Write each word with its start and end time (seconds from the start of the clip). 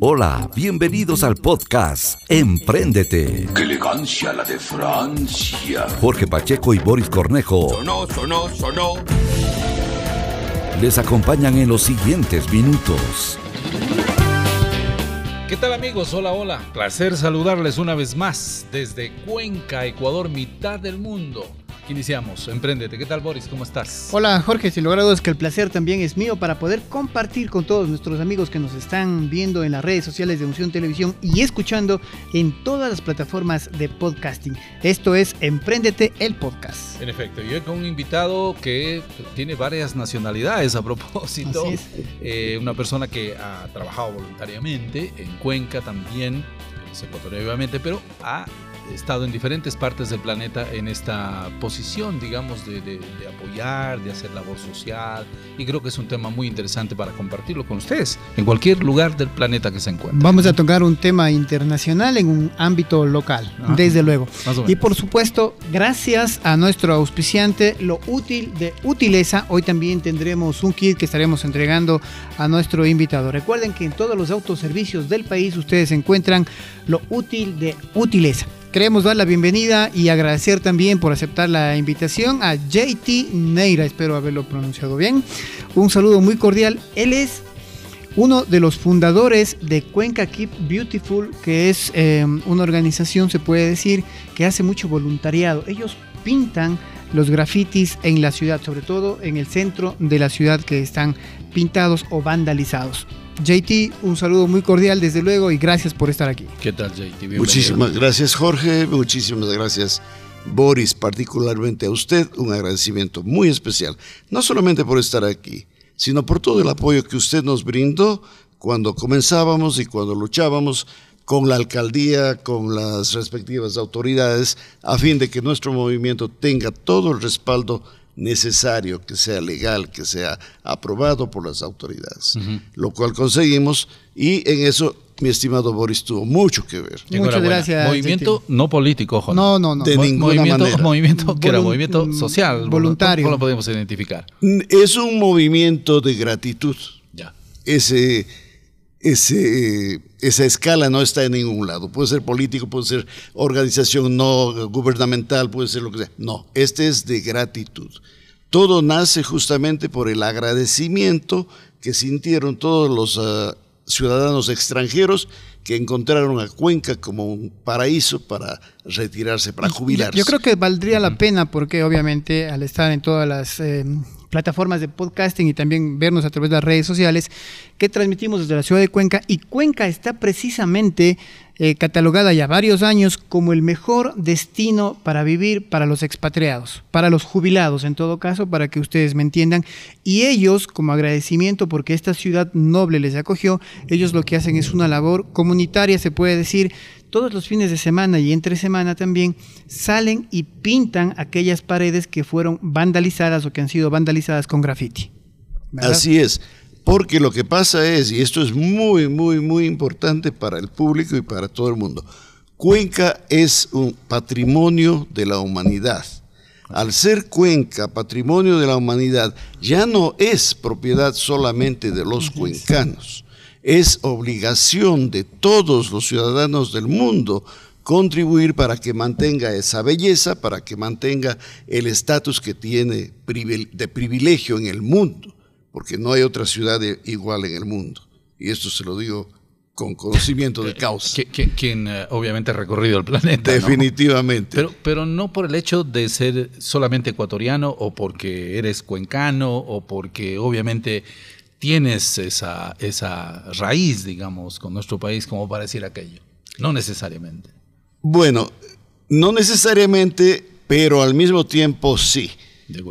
Hola, 0.00 0.50
bienvenidos 0.54 1.22
al 1.22 1.36
podcast 1.36 2.20
Empréndete. 2.28 3.48
¡Qué 3.54 3.62
elegancia 3.62 4.32
la 4.32 4.44
de 4.44 4.58
Francia! 4.58 5.86
Jorge 6.00 6.26
Pacheco 6.26 6.74
y 6.74 6.78
Boris 6.78 7.08
Cornejo 7.08 7.70
Sonó, 7.70 8.06
sonó, 8.06 8.48
sonó. 8.50 8.94
les 10.80 10.98
acompañan 10.98 11.56
en 11.56 11.68
los 11.68 11.82
siguientes 11.82 12.52
minutos. 12.52 13.38
¿Qué 15.48 15.56
tal 15.56 15.72
amigos? 15.72 16.12
Hola, 16.12 16.32
hola. 16.32 16.60
Placer 16.72 17.16
saludarles 17.16 17.78
una 17.78 17.94
vez 17.94 18.16
más 18.16 18.66
desde 18.72 19.12
Cuenca, 19.24 19.86
Ecuador, 19.86 20.28
mitad 20.28 20.78
del 20.78 20.98
mundo. 20.98 21.46
Iniciamos, 21.92 22.48
Emprendete. 22.48 22.96
¿Qué 22.96 23.04
tal 23.04 23.20
Boris? 23.20 23.46
¿Cómo 23.48 23.64
estás? 23.64 24.08
Hola 24.12 24.40
Jorge, 24.40 24.70
sin 24.70 24.82
lugar 24.82 25.00
a 25.00 25.02
dudas 25.02 25.20
que 25.20 25.28
el 25.28 25.36
placer 25.36 25.68
también 25.68 26.00
es 26.00 26.16
mío 26.16 26.36
para 26.36 26.58
poder 26.58 26.80
compartir 26.88 27.50
con 27.50 27.66
todos 27.66 27.86
nuestros 27.86 28.18
amigos 28.18 28.48
que 28.48 28.58
nos 28.58 28.72
están 28.72 29.28
viendo 29.28 29.62
en 29.62 29.72
las 29.72 29.84
redes 29.84 30.02
sociales 30.02 30.40
de 30.40 30.46
Unción 30.46 30.72
Televisión 30.72 31.14
y 31.20 31.42
escuchando 31.42 32.00
en 32.32 32.64
todas 32.64 32.88
las 32.88 33.02
plataformas 33.02 33.70
de 33.76 33.90
podcasting. 33.90 34.56
Esto 34.82 35.14
es 35.14 35.36
Emprendete 35.42 36.14
el 36.18 36.34
podcast. 36.34 37.00
En 37.02 37.10
efecto, 37.10 37.42
yo 37.42 37.62
con 37.62 37.76
un 37.76 37.84
invitado 37.84 38.56
que 38.58 39.02
tiene 39.36 39.54
varias 39.54 39.94
nacionalidades 39.94 40.74
a 40.74 40.80
propósito. 40.80 41.66
Así 41.66 41.74
es. 41.74 41.88
Eh, 42.22 42.58
una 42.58 42.72
persona 42.72 43.06
que 43.06 43.36
ha 43.36 43.68
trabajado 43.70 44.12
voluntariamente 44.12 45.12
en 45.18 45.30
Cuenca 45.36 45.82
también, 45.82 46.42
ecuatoriano 47.02 47.44
obviamente, 47.44 47.78
pero 47.80 48.00
ha 48.22 48.46
estado 48.92 49.24
en 49.24 49.32
diferentes 49.32 49.76
partes 49.76 50.10
del 50.10 50.20
planeta 50.20 50.70
en 50.72 50.88
esta 50.88 51.48
posición, 51.60 52.20
digamos, 52.20 52.66
de, 52.66 52.80
de- 52.80 52.98
de 52.98 53.28
apoyar, 53.28 54.00
de 54.00 54.10
hacer 54.12 54.30
labor 54.32 54.58
social. 54.58 55.24
Y 55.58 55.64
creo 55.64 55.82
que 55.82 55.88
es 55.88 55.98
un 55.98 56.06
tema 56.08 56.30
muy 56.30 56.46
interesante 56.46 56.94
para 56.96 57.12
compartirlo 57.12 57.66
con 57.66 57.78
ustedes 57.78 58.18
en 58.36 58.44
cualquier 58.44 58.82
lugar 58.82 59.16
del 59.16 59.28
planeta 59.28 59.70
que 59.70 59.80
se 59.80 59.90
encuentren. 59.90 60.20
Vamos 60.20 60.46
a 60.46 60.52
tocar 60.52 60.82
un 60.82 60.96
tema 60.96 61.30
internacional 61.30 62.16
en 62.16 62.26
un 62.28 62.50
ámbito 62.58 63.06
local, 63.06 63.52
Ajá. 63.62 63.74
desde 63.76 64.02
luego. 64.02 64.26
Y 64.66 64.76
por 64.76 64.94
supuesto, 64.94 65.54
gracias 65.72 66.40
a 66.44 66.56
nuestro 66.56 66.94
auspiciante, 66.94 67.76
lo 67.80 68.00
útil 68.06 68.52
de 68.58 68.74
Utileza, 68.84 69.46
hoy 69.48 69.62
también 69.62 70.00
tendremos 70.00 70.62
un 70.62 70.72
kit 70.72 70.96
que 70.98 71.04
estaremos 71.06 71.44
entregando 71.44 72.00
a 72.38 72.48
nuestro 72.48 72.84
invitado. 72.86 73.32
Recuerden 73.32 73.72
que 73.72 73.84
en 73.84 73.92
todos 73.92 74.16
los 74.16 74.30
autoservicios 74.30 75.08
del 75.08 75.24
país 75.24 75.56
ustedes 75.56 75.92
encuentran 75.92 76.46
lo 76.86 77.00
útil 77.10 77.58
de 77.58 77.76
Utileza. 77.94 78.46
Queremos 78.72 79.04
dar 79.04 79.16
la 79.16 79.26
bienvenida 79.26 79.90
y 79.92 80.08
agradecer 80.08 80.58
también 80.58 80.98
por 80.98 81.12
aceptar 81.12 81.50
la 81.50 81.76
invitación 81.76 82.42
a 82.42 82.54
JT 82.54 83.28
Neira, 83.34 83.84
espero 83.84 84.16
haberlo 84.16 84.44
pronunciado 84.44 84.96
bien. 84.96 85.22
Un 85.74 85.90
saludo 85.90 86.22
muy 86.22 86.36
cordial. 86.36 86.80
Él 86.96 87.12
es 87.12 87.42
uno 88.16 88.44
de 88.44 88.60
los 88.60 88.78
fundadores 88.78 89.58
de 89.60 89.82
Cuenca 89.82 90.24
Keep 90.24 90.68
Beautiful, 90.70 91.32
que 91.44 91.68
es 91.68 91.92
eh, 91.94 92.24
una 92.46 92.62
organización, 92.62 93.28
se 93.28 93.38
puede 93.38 93.68
decir, 93.68 94.04
que 94.34 94.46
hace 94.46 94.62
mucho 94.62 94.88
voluntariado. 94.88 95.64
Ellos 95.66 95.98
pintan 96.24 96.78
los 97.12 97.28
grafitis 97.28 97.98
en 98.02 98.22
la 98.22 98.32
ciudad, 98.32 98.62
sobre 98.62 98.80
todo 98.80 99.18
en 99.20 99.36
el 99.36 99.46
centro 99.46 99.96
de 99.98 100.18
la 100.18 100.30
ciudad 100.30 100.62
que 100.62 100.80
están 100.80 101.14
pintados 101.52 102.06
o 102.08 102.22
vandalizados. 102.22 103.06
JT, 103.44 103.92
un 104.02 104.16
saludo 104.16 104.46
muy 104.46 104.62
cordial 104.62 105.00
desde 105.00 105.22
luego 105.22 105.50
y 105.50 105.58
gracias 105.58 105.94
por 105.94 106.10
estar 106.10 106.28
aquí. 106.28 106.46
¿Qué 106.60 106.72
tal, 106.72 106.90
JT? 106.90 107.18
Bienvenido. 107.20 107.42
Muchísimas 107.42 107.92
gracias 107.92 108.34
Jorge, 108.34 108.86
muchísimas 108.86 109.48
gracias 109.48 110.02
Boris, 110.46 110.94
particularmente 110.94 111.86
a 111.86 111.90
usted, 111.90 112.28
un 112.36 112.52
agradecimiento 112.52 113.22
muy 113.22 113.48
especial, 113.48 113.96
no 114.30 114.42
solamente 114.42 114.84
por 114.84 114.98
estar 114.98 115.24
aquí, 115.24 115.66
sino 115.96 116.26
por 116.26 116.40
todo 116.40 116.60
el 116.60 116.68
apoyo 116.68 117.04
que 117.04 117.16
usted 117.16 117.42
nos 117.42 117.64
brindó 117.64 118.22
cuando 118.58 118.94
comenzábamos 118.94 119.78
y 119.78 119.86
cuando 119.86 120.14
luchábamos 120.14 120.86
con 121.24 121.48
la 121.48 121.56
alcaldía, 121.56 122.36
con 122.36 122.74
las 122.74 123.12
respectivas 123.12 123.76
autoridades, 123.76 124.58
a 124.82 124.98
fin 124.98 125.18
de 125.18 125.30
que 125.30 125.42
nuestro 125.42 125.72
movimiento 125.72 126.28
tenga 126.28 126.70
todo 126.70 127.12
el 127.12 127.20
respaldo 127.20 127.82
necesario, 128.16 129.00
que 129.04 129.16
sea 129.16 129.40
legal, 129.40 129.90
que 129.90 130.04
sea 130.04 130.38
aprobado 130.62 131.30
por 131.30 131.46
las 131.46 131.62
autoridades, 131.62 132.38
lo 132.74 132.90
cual 132.90 133.12
conseguimos 133.12 133.88
y 134.14 134.48
en 134.50 134.66
eso 134.66 134.96
mi 135.20 135.28
estimado 135.28 135.72
Boris 135.72 136.02
tuvo 136.04 136.24
mucho 136.24 136.66
que 136.66 136.80
ver. 136.80 137.00
Muchas 137.10 137.42
gracias, 137.42 137.86
Movimiento 137.88 138.42
no 138.48 138.68
político, 138.68 139.18
ojo. 139.18 139.34
No, 139.34 139.58
no, 139.58 139.76
no. 139.76 139.84
De 139.84 139.96
Mo- 139.96 140.02
ninguna 140.04 140.26
movimiento, 140.34 140.64
manera. 140.64 140.82
movimiento 140.82 141.36
que 141.36 141.48
era 141.48 141.60
movimiento 141.60 142.06
mm, 142.06 142.12
social, 142.14 142.68
voluntario. 142.68 143.22
¿Cómo 143.24 143.36
lo 143.36 143.38
podemos 143.38 143.66
identificar? 143.68 144.26
Es 144.68 144.96
un 144.96 145.18
movimiento 145.20 146.00
de 146.00 146.14
gratitud. 146.14 146.76
Ya. 147.12 147.32
Ese, 147.64 148.26
ese, 149.02 150.00
esa 150.20 150.44
escala 150.44 150.88
no 150.88 151.02
está 151.02 151.24
en 151.24 151.32
ningún 151.32 151.66
lado. 151.66 151.90
Puede 151.90 152.08
ser 152.08 152.22
político, 152.22 152.68
puede 152.68 152.86
ser 152.86 153.06
organización 153.34 154.16
no 154.16 154.68
gubernamental, 154.68 155.50
puede 155.50 155.68
ser 155.68 155.82
lo 155.82 155.90
que 155.90 155.98
sea. 155.98 156.10
No, 156.18 156.46
este 156.54 156.88
es 156.88 157.04
de 157.04 157.20
gratitud. 157.20 157.90
Todo 158.50 158.82
nace 158.82 159.22
justamente 159.22 159.88
por 159.88 160.08
el 160.08 160.22
agradecimiento 160.22 161.48
que 161.80 161.94
sintieron 161.94 162.56
todos 162.56 162.90
los 162.90 163.18
ah, 163.18 163.56
ciudadanos 163.86 164.48
extranjeros 164.48 165.28
que 165.64 165.76
encontraron 165.76 166.38
a 166.40 166.48
Cuenca 166.48 166.96
como 166.96 167.32
un 167.32 167.50
paraíso 167.50 168.20
para 168.20 168.60
retirarse, 168.84 169.52
para 169.52 169.68
jubilarse. 169.68 170.18
Yo 170.18 170.24
creo 170.24 170.40
que 170.40 170.54
valdría 170.54 171.00
la 171.00 171.16
pena 171.16 171.50
porque 171.50 171.84
obviamente 171.84 172.48
al 172.48 172.62
estar 172.62 172.90
en 172.92 173.00
todas 173.00 173.28
las 173.28 173.60
eh, 173.60 173.84
plataformas 174.32 174.80
de 174.80 174.88
podcasting 174.88 175.46
y 175.46 175.52
también 175.52 175.98
vernos 175.98 176.24
a 176.24 176.30
través 176.30 176.48
de 176.48 176.56
las 176.56 176.64
redes 176.64 176.86
sociales 176.86 177.30
que 177.76 177.90
transmitimos 177.90 178.40
desde 178.40 178.56
la 178.56 178.62
ciudad 178.62 178.80
de 178.80 178.88
Cuenca 178.88 179.20
y 179.26 179.36
Cuenca 179.36 179.86
está 179.86 180.14
precisamente 180.14 181.18
eh, 181.58 181.74
catalogada 181.74 182.32
ya 182.32 182.46
varios 182.46 182.82
años 182.82 183.18
como 183.18 183.52
el 183.52 183.60
mejor 183.60 184.14
destino 184.16 184.96
para 185.02 185.22
vivir 185.22 185.68
para 185.68 185.84
los 185.84 186.02
expatriados, 186.02 186.82
para 186.90 187.10
los 187.10 187.24
jubilados 187.24 187.84
en 187.84 187.94
todo 187.94 188.18
caso, 188.18 188.46
para 188.46 188.68
que 188.68 188.80
ustedes 188.80 189.14
me 189.14 189.22
entiendan. 189.22 189.66
Y 190.02 190.22
ellos, 190.22 190.66
como 190.66 190.92
agradecimiento 190.92 191.68
porque 191.68 191.92
esta 191.92 192.14
ciudad 192.14 192.50
noble 192.54 193.00
les 193.00 193.14
acogió, 193.16 193.60
ellos 193.88 194.14
lo 194.14 194.22
que 194.22 194.36
hacen 194.36 194.56
es 194.56 194.72
una 194.72 194.88
labor 194.88 195.26
comunitaria, 195.34 195.98
se 195.98 196.10
puede 196.10 196.38
decir, 196.38 196.72
todos 197.12 197.34
los 197.34 197.46
fines 197.46 197.70
de 197.70 197.76
semana 197.76 198.18
y 198.18 198.32
entre 198.32 198.56
semana 198.56 198.94
también 198.94 199.36
salen 199.68 200.26
y 200.30 200.44
pintan 200.44 201.14
aquellas 201.18 201.60
paredes 201.60 202.06
que 202.06 202.24
fueron 202.24 202.58
vandalizadas 202.62 203.44
o 203.44 203.52
que 203.52 203.60
han 203.60 203.68
sido 203.68 203.90
vandalizadas 203.90 204.46
con 204.46 204.62
graffiti. 204.62 205.10
¿verdad? 205.70 205.92
Así 205.92 206.18
es, 206.18 206.40
porque 206.84 207.20
lo 207.20 207.30
que 207.30 207.44
pasa 207.44 207.86
es, 207.86 208.10
y 208.10 208.22
esto 208.22 208.40
es 208.42 208.54
muy, 208.54 209.08
muy, 209.08 209.40
muy 209.40 209.66
importante 209.66 210.32
para 210.32 210.58
el 210.58 210.68
público 210.68 211.14
y 211.14 211.20
para 211.20 211.48
todo 211.48 211.68
el 211.68 211.76
mundo, 211.76 212.02
Cuenca 212.56 213.20
es 213.28 213.68
un 213.72 213.94
patrimonio 214.08 215.06
de 215.10 215.26
la 215.26 215.38
humanidad. 215.38 216.06
Al 216.70 216.94
ser 216.94 217.28
Cuenca 217.28 217.88
patrimonio 217.88 218.58
de 218.58 218.66
la 218.66 218.76
humanidad, 218.76 219.34
ya 219.60 219.84
no 219.84 220.14
es 220.18 220.54
propiedad 220.54 221.12
solamente 221.12 221.90
de 221.90 222.06
los 222.06 222.30
cuencanos, 222.30 223.26
es 223.62 223.98
obligación 224.02 225.10
de 225.10 225.24
todos 225.24 225.90
los 225.92 226.06
ciudadanos 226.08 226.72
del 226.72 226.88
mundo 226.88 227.44
contribuir 227.82 228.54
para 228.54 228.76
que 228.76 228.94
mantenga 228.94 229.54
esa 229.54 229.82
belleza, 229.82 230.40
para 230.40 230.64
que 230.64 230.76
mantenga 230.76 231.36
el 231.66 231.86
estatus 231.86 232.40
que 232.40 232.54
tiene 232.54 233.12
de 233.26 233.88
privilegio 233.88 234.58
en 234.58 234.66
el 234.66 234.82
mundo, 234.82 235.34
porque 235.72 235.98
no 235.98 236.12
hay 236.12 236.22
otra 236.22 236.46
ciudad 236.46 236.78
de- 236.78 237.00
igual 237.04 237.44
en 237.44 237.56
el 237.56 237.64
mundo. 237.64 238.00
Y 238.38 238.50
esto 238.50 238.70
se 238.70 238.84
lo 238.84 238.96
digo 238.96 239.28
con 239.74 239.94
conocimiento 239.96 240.62
de 240.62 240.74
causa. 240.74 241.22
Quien 241.56 241.88
eh, 241.88 242.06
obviamente 242.10 242.50
ha 242.52 242.54
recorrido 242.54 242.98
el 242.98 243.04
planeta. 243.04 243.50
¿no? 243.50 243.56
Definitivamente. 243.56 244.56
Pero, 244.56 244.72
pero 244.82 245.06
no 245.06 245.32
por 245.32 245.46
el 245.46 245.54
hecho 245.56 245.82
de 245.82 246.08
ser 246.08 246.50
solamente 246.58 247.10
ecuatoriano 247.10 247.70
o 247.70 247.92
porque 247.94 248.58
eres 248.58 248.82
cuencano 248.82 249.56
o 249.56 249.86
porque 249.86 250.38
obviamente 250.38 251.02
tienes 251.62 252.18
esa, 252.18 252.74
esa 252.80 253.44
raíz, 253.52 254.02
digamos, 254.04 254.58
con 254.58 254.74
nuestro 254.74 254.98
país 254.98 255.28
como 255.28 255.48
para 255.48 255.62
decir 255.62 255.84
aquello. 255.84 256.20
No 256.58 256.72
necesariamente. 256.72 257.50
Bueno, 258.00 258.50
no 259.08 259.30
necesariamente, 259.30 260.44
pero 260.66 261.02
al 261.02 261.14
mismo 261.14 261.46
tiempo 261.46 261.96
sí. 261.96 262.32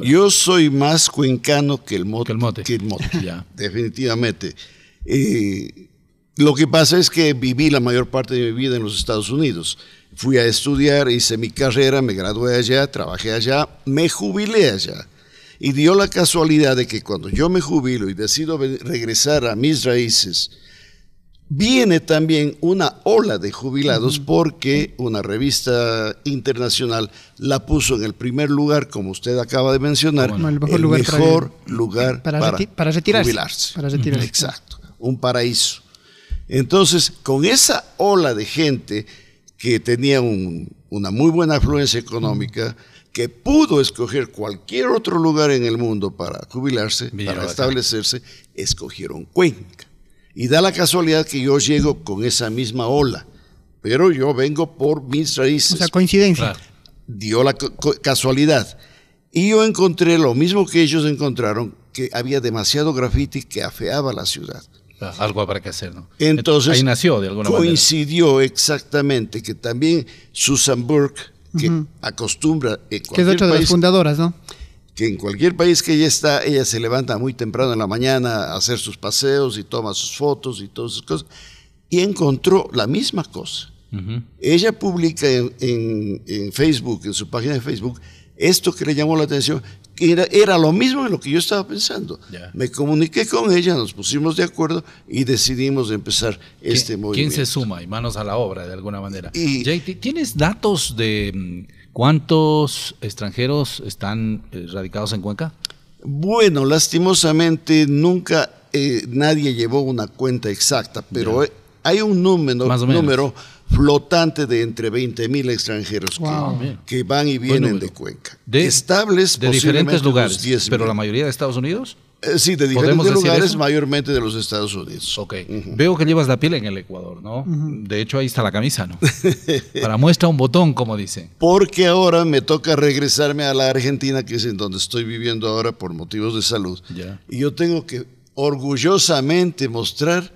Yo 0.05 0.31
soy 0.31 0.69
más 0.69 1.09
cuencano 1.09 1.83
que 1.83 1.97
el 1.97 2.05
mote. 2.05 2.27
Que 2.27 2.31
el 2.31 2.37
mote. 2.37 2.63
que 2.63 2.75
el 2.75 2.83
mote, 2.83 3.09
Ya. 3.21 3.45
Definitivamente. 3.57 4.55
Eh, 5.03 5.89
lo 6.37 6.53
que 6.53 6.65
pasa 6.65 6.97
es 6.97 7.09
que 7.09 7.33
viví 7.33 7.69
la 7.69 7.81
mayor 7.81 8.07
parte 8.07 8.35
de 8.35 8.53
mi 8.53 8.57
vida 8.57 8.77
en 8.77 8.83
los 8.83 8.97
Estados 8.97 9.29
Unidos. 9.31 9.79
Fui 10.15 10.37
a 10.37 10.45
estudiar, 10.45 11.09
hice 11.09 11.35
mi 11.35 11.49
carrera, 11.49 12.01
me 12.01 12.13
gradué 12.13 12.55
allá, 12.55 12.89
trabajé 12.89 13.33
allá, 13.33 13.67
me 13.83 14.07
jubilé 14.07 14.69
allá. 14.69 15.09
Y 15.63 15.73
dio 15.73 15.93
la 15.93 16.07
casualidad 16.07 16.75
de 16.75 16.87
que 16.87 17.03
cuando 17.03 17.29
yo 17.29 17.47
me 17.47 17.61
jubilo 17.61 18.09
y 18.09 18.15
decido 18.15 18.57
regresar 18.57 19.45
a 19.45 19.55
mis 19.55 19.83
raíces, 19.83 20.49
viene 21.49 21.99
también 21.99 22.57
una 22.61 22.95
ola 23.03 23.37
de 23.37 23.51
jubilados 23.51 24.19
porque 24.19 24.95
una 24.97 25.21
revista 25.21 26.15
internacional 26.23 27.11
la 27.37 27.63
puso 27.65 27.95
en 27.95 28.03
el 28.05 28.13
primer 28.13 28.49
lugar, 28.49 28.87
como 28.89 29.11
usted 29.11 29.37
acaba 29.37 29.71
de 29.73 29.79
mencionar, 29.79 30.31
Como 30.31 30.47
el 30.49 30.59
mejor 30.59 30.75
el 30.75 30.81
lugar 30.81 31.03
para- 31.05 31.17
mejor 31.19 31.51
lugar 31.67 32.23
para 32.23 32.39
para, 32.39 32.57
reti- 32.57 32.67
para 32.67 32.91
retirarse, 32.91 33.23
jubilarse. 33.29 33.73
para 33.75 33.89
retirarse. 33.89 34.25
Exacto. 34.25 34.79
un 34.97 35.19
paraíso. 35.19 35.81
Entonces, 36.47 37.11
con 37.23 37.43
esa 37.45 37.83
ola 37.97 38.33
de 38.33 38.45
gente 38.45 39.05
que 39.57 39.79
tenía 39.79 40.21
un- 40.21 40.69
una 40.89 41.11
muy 41.11 41.31
buena 41.31 41.55
afluencia 41.57 41.99
económica, 41.99 42.75
que 43.11 43.27
pudo 43.29 43.81
escoger 43.81 44.29
cualquier 44.31 44.87
otro 44.87 45.19
lugar 45.19 45.51
en 45.51 45.65
el 45.65 45.77
mundo 45.77 46.11
para 46.15 46.47
jubilarse, 46.49 47.09
para 47.11 47.31
acá. 47.41 47.45
establecerse, 47.45 48.21
escogieron 48.55 49.25
Cuenca. 49.25 49.85
Y 50.33 50.47
da 50.47 50.61
la 50.61 50.71
casualidad 50.71 51.25
que 51.27 51.41
yo 51.41 51.57
llego 51.59 52.03
con 52.05 52.23
esa 52.23 52.49
misma 52.49 52.87
ola, 52.87 53.25
pero 53.81 54.11
yo 54.11 54.33
vengo 54.33 54.77
por 54.77 55.03
mis 55.03 55.35
raíces 55.35 55.73
O 55.73 55.77
sea, 55.77 55.87
coincidencia. 55.89 56.53
Claro. 56.53 56.59
dio 57.07 57.43
la 57.43 57.53
casualidad. 58.01 58.77
Y 59.33 59.49
yo 59.49 59.63
encontré 59.65 60.17
lo 60.17 60.33
mismo 60.33 60.65
que 60.65 60.81
ellos 60.81 61.05
encontraron, 61.05 61.75
que 61.91 62.09
había 62.13 62.39
demasiado 62.39 62.93
graffiti 62.93 63.43
que 63.43 63.61
afeaba 63.63 64.13
la 64.13 64.25
ciudad. 64.25 64.63
Ah, 65.01 65.13
Algo 65.19 65.41
habrá 65.41 65.59
que 65.59 65.69
hacer, 65.69 65.93
¿no? 65.95 66.07
Entonces, 66.19 66.77
Ahí 66.77 66.83
nació 66.83 67.19
de 67.19 67.27
alguna 67.27 67.49
manera. 67.49 67.65
coincidió 67.67 68.39
exactamente 68.39 69.41
que 69.41 69.55
también 69.55 70.05
Susan 70.31 70.85
Burke, 70.85 71.21
que 71.57 71.67
acostumbra 72.01 72.79
en 72.89 73.01
Que 73.03 73.21
es 73.21 73.27
otra 73.27 73.47
de 73.47 73.53
las 73.53 73.59
país, 73.61 73.69
fundadoras, 73.69 74.17
¿no? 74.17 74.33
que 74.95 75.07
en 75.07 75.17
cualquier 75.17 75.55
país 75.55 75.81
que 75.81 75.93
ella 75.93 76.07
está, 76.07 76.43
ella 76.43 76.65
se 76.65 76.79
levanta 76.79 77.17
muy 77.17 77.33
temprano 77.33 77.73
en 77.73 77.79
la 77.79 77.87
mañana 77.87 78.45
a 78.51 78.55
hacer 78.57 78.77
sus 78.77 78.97
paseos 78.97 79.57
y 79.57 79.63
toma 79.63 79.93
sus 79.93 80.15
fotos 80.17 80.61
y 80.61 80.67
todas 80.67 80.91
esas 80.93 81.03
cosas, 81.03 81.27
y 81.89 82.01
encontró 82.01 82.69
la 82.73 82.87
misma 82.87 83.23
cosa. 83.23 83.69
Ella 84.39 84.71
publica 84.77 85.27
en, 85.29 85.53
en- 85.59 86.21
en 86.25 86.51
Facebook, 86.53 87.01
en 87.05 87.13
su 87.13 87.29
página 87.29 87.53
de 87.55 87.61
Facebook, 87.61 87.99
esto 88.37 88.73
que 88.73 88.85
le 88.85 88.95
llamó 88.95 89.17
la 89.17 89.23
atención, 89.23 89.61
era, 90.01 90.23
era 90.31 90.57
lo 90.57 90.71
mismo 90.71 91.05
en 91.05 91.11
lo 91.11 91.19
que 91.19 91.29
yo 91.29 91.39
estaba 91.39 91.67
pensando. 91.67 92.19
Me 92.53 92.69
comuniqué 92.71 93.27
con 93.27 93.51
ella, 93.51 93.75
nos 93.75 93.93
pusimos 93.93 94.35
de 94.35 94.43
acuerdo 94.43 94.83
y 95.07 95.23
decidimos 95.23 95.91
empezar 95.91 96.39
¿Quién- 96.59 96.73
este 96.73 96.87
¿Quién 96.93 97.01
movimiento. 97.01 97.35
se 97.35 97.45
suma 97.45 97.81
y 97.83 97.87
manos 97.87 98.17
a 98.17 98.23
la 98.23 98.37
obra 98.37 98.65
de 98.67 98.73
alguna 98.73 98.99
manera? 99.01 99.29
Y- 99.33 99.63
Jay, 99.63 99.79
¿ti- 99.79 99.95
¿tienes 99.95 100.35
datos 100.37 100.95
de 100.97 101.31
mm, 101.33 101.71
cuántos 101.93 102.95
extranjeros 103.01 103.81
están 103.85 104.43
eh, 104.51 104.67
radicados 104.71 105.13
en 105.13 105.21
Cuenca? 105.21 105.53
Bueno, 106.03 106.65
lastimosamente 106.65 107.85
nunca 107.87 108.49
eh, 108.73 109.03
nadie 109.09 109.53
llevó 109.53 109.81
una 109.81 110.07
cuenta 110.07 110.49
exacta, 110.49 111.03
pero 111.11 111.43
eh, 111.43 111.51
hay 111.83 112.01
un 112.01 112.23
número, 112.23 112.65
Más 112.67 112.81
o 112.81 112.87
menos. 112.87 113.03
número 113.03 113.33
flotante 113.71 114.45
de 114.45 114.61
entre 114.61 114.89
20 114.89 115.27
mil 115.29 115.49
extranjeros 115.49 116.17
que- 116.17 116.23
Wow. 116.23 116.59
que, 116.85 116.95
Bien. 116.97 117.07
van 117.07 117.27
y 117.27 117.37
vienen 117.37 117.79
de 117.79 117.89
Cuenca. 117.89 118.37
De- 118.45 118.65
Estables 118.65 119.39
De 119.39 119.49
diferentes 119.49 119.93
unos 120.01 120.03
lugares, 120.05 120.41
10 120.41 120.69
pero 120.69 120.85
la 120.85 120.93
mayoría 120.93 121.23
de 121.25 121.29
Estados 121.29 121.57
Unidos. 121.57 121.97
Eh, 122.23 122.37
sí, 122.37 122.51
de 122.55 122.67
¿Podemos 122.67 123.03
diferentes 123.03 123.13
lugares, 123.13 123.45
eso? 123.45 123.57
mayormente 123.57 124.11
de 124.11 124.19
los 124.21 124.35
Estados 124.35 124.75
Unidos. 124.75 125.17
Ok. 125.17 125.33
Veo 125.75 125.97
que 125.97 126.05
llevas 126.05 126.27
la 126.27 126.37
piel 126.39 126.53
en 126.53 126.65
el 126.65 126.77
Ecuador, 126.77 127.19
¿no? 127.23 127.43
De 127.47 127.99
hecho, 127.99 128.19
ahí 128.19 128.27
está 128.27 128.43
la 128.43 128.51
camisa, 128.51 128.85
¿no? 128.85 128.99
Para 129.81 129.97
muestra 129.97 130.27
un 130.29 130.37
botón, 130.37 130.75
como 130.75 130.95
dicen. 130.97 131.31
Porque 131.39 131.87
ahora 131.87 132.23
me 132.23 132.41
toca 132.41 132.75
regresarme 132.75 133.43
a 133.45 133.55
la 133.55 133.69
Argentina, 133.71 134.23
que 134.23 134.35
es 134.35 134.45
en 134.45 134.55
donde 134.57 134.77
estoy 134.77 135.03
viviendo 135.03 135.47
ahora 135.47 135.71
por 135.71 135.93
motivos 135.95 136.35
de 136.35 136.43
salud. 136.43 136.79
Ya. 136.95 137.19
Y 137.27 137.39
yo 137.39 137.55
tengo 137.55 137.87
que 137.87 138.05
orgullosamente 138.35 139.67
mostrar 139.67 140.31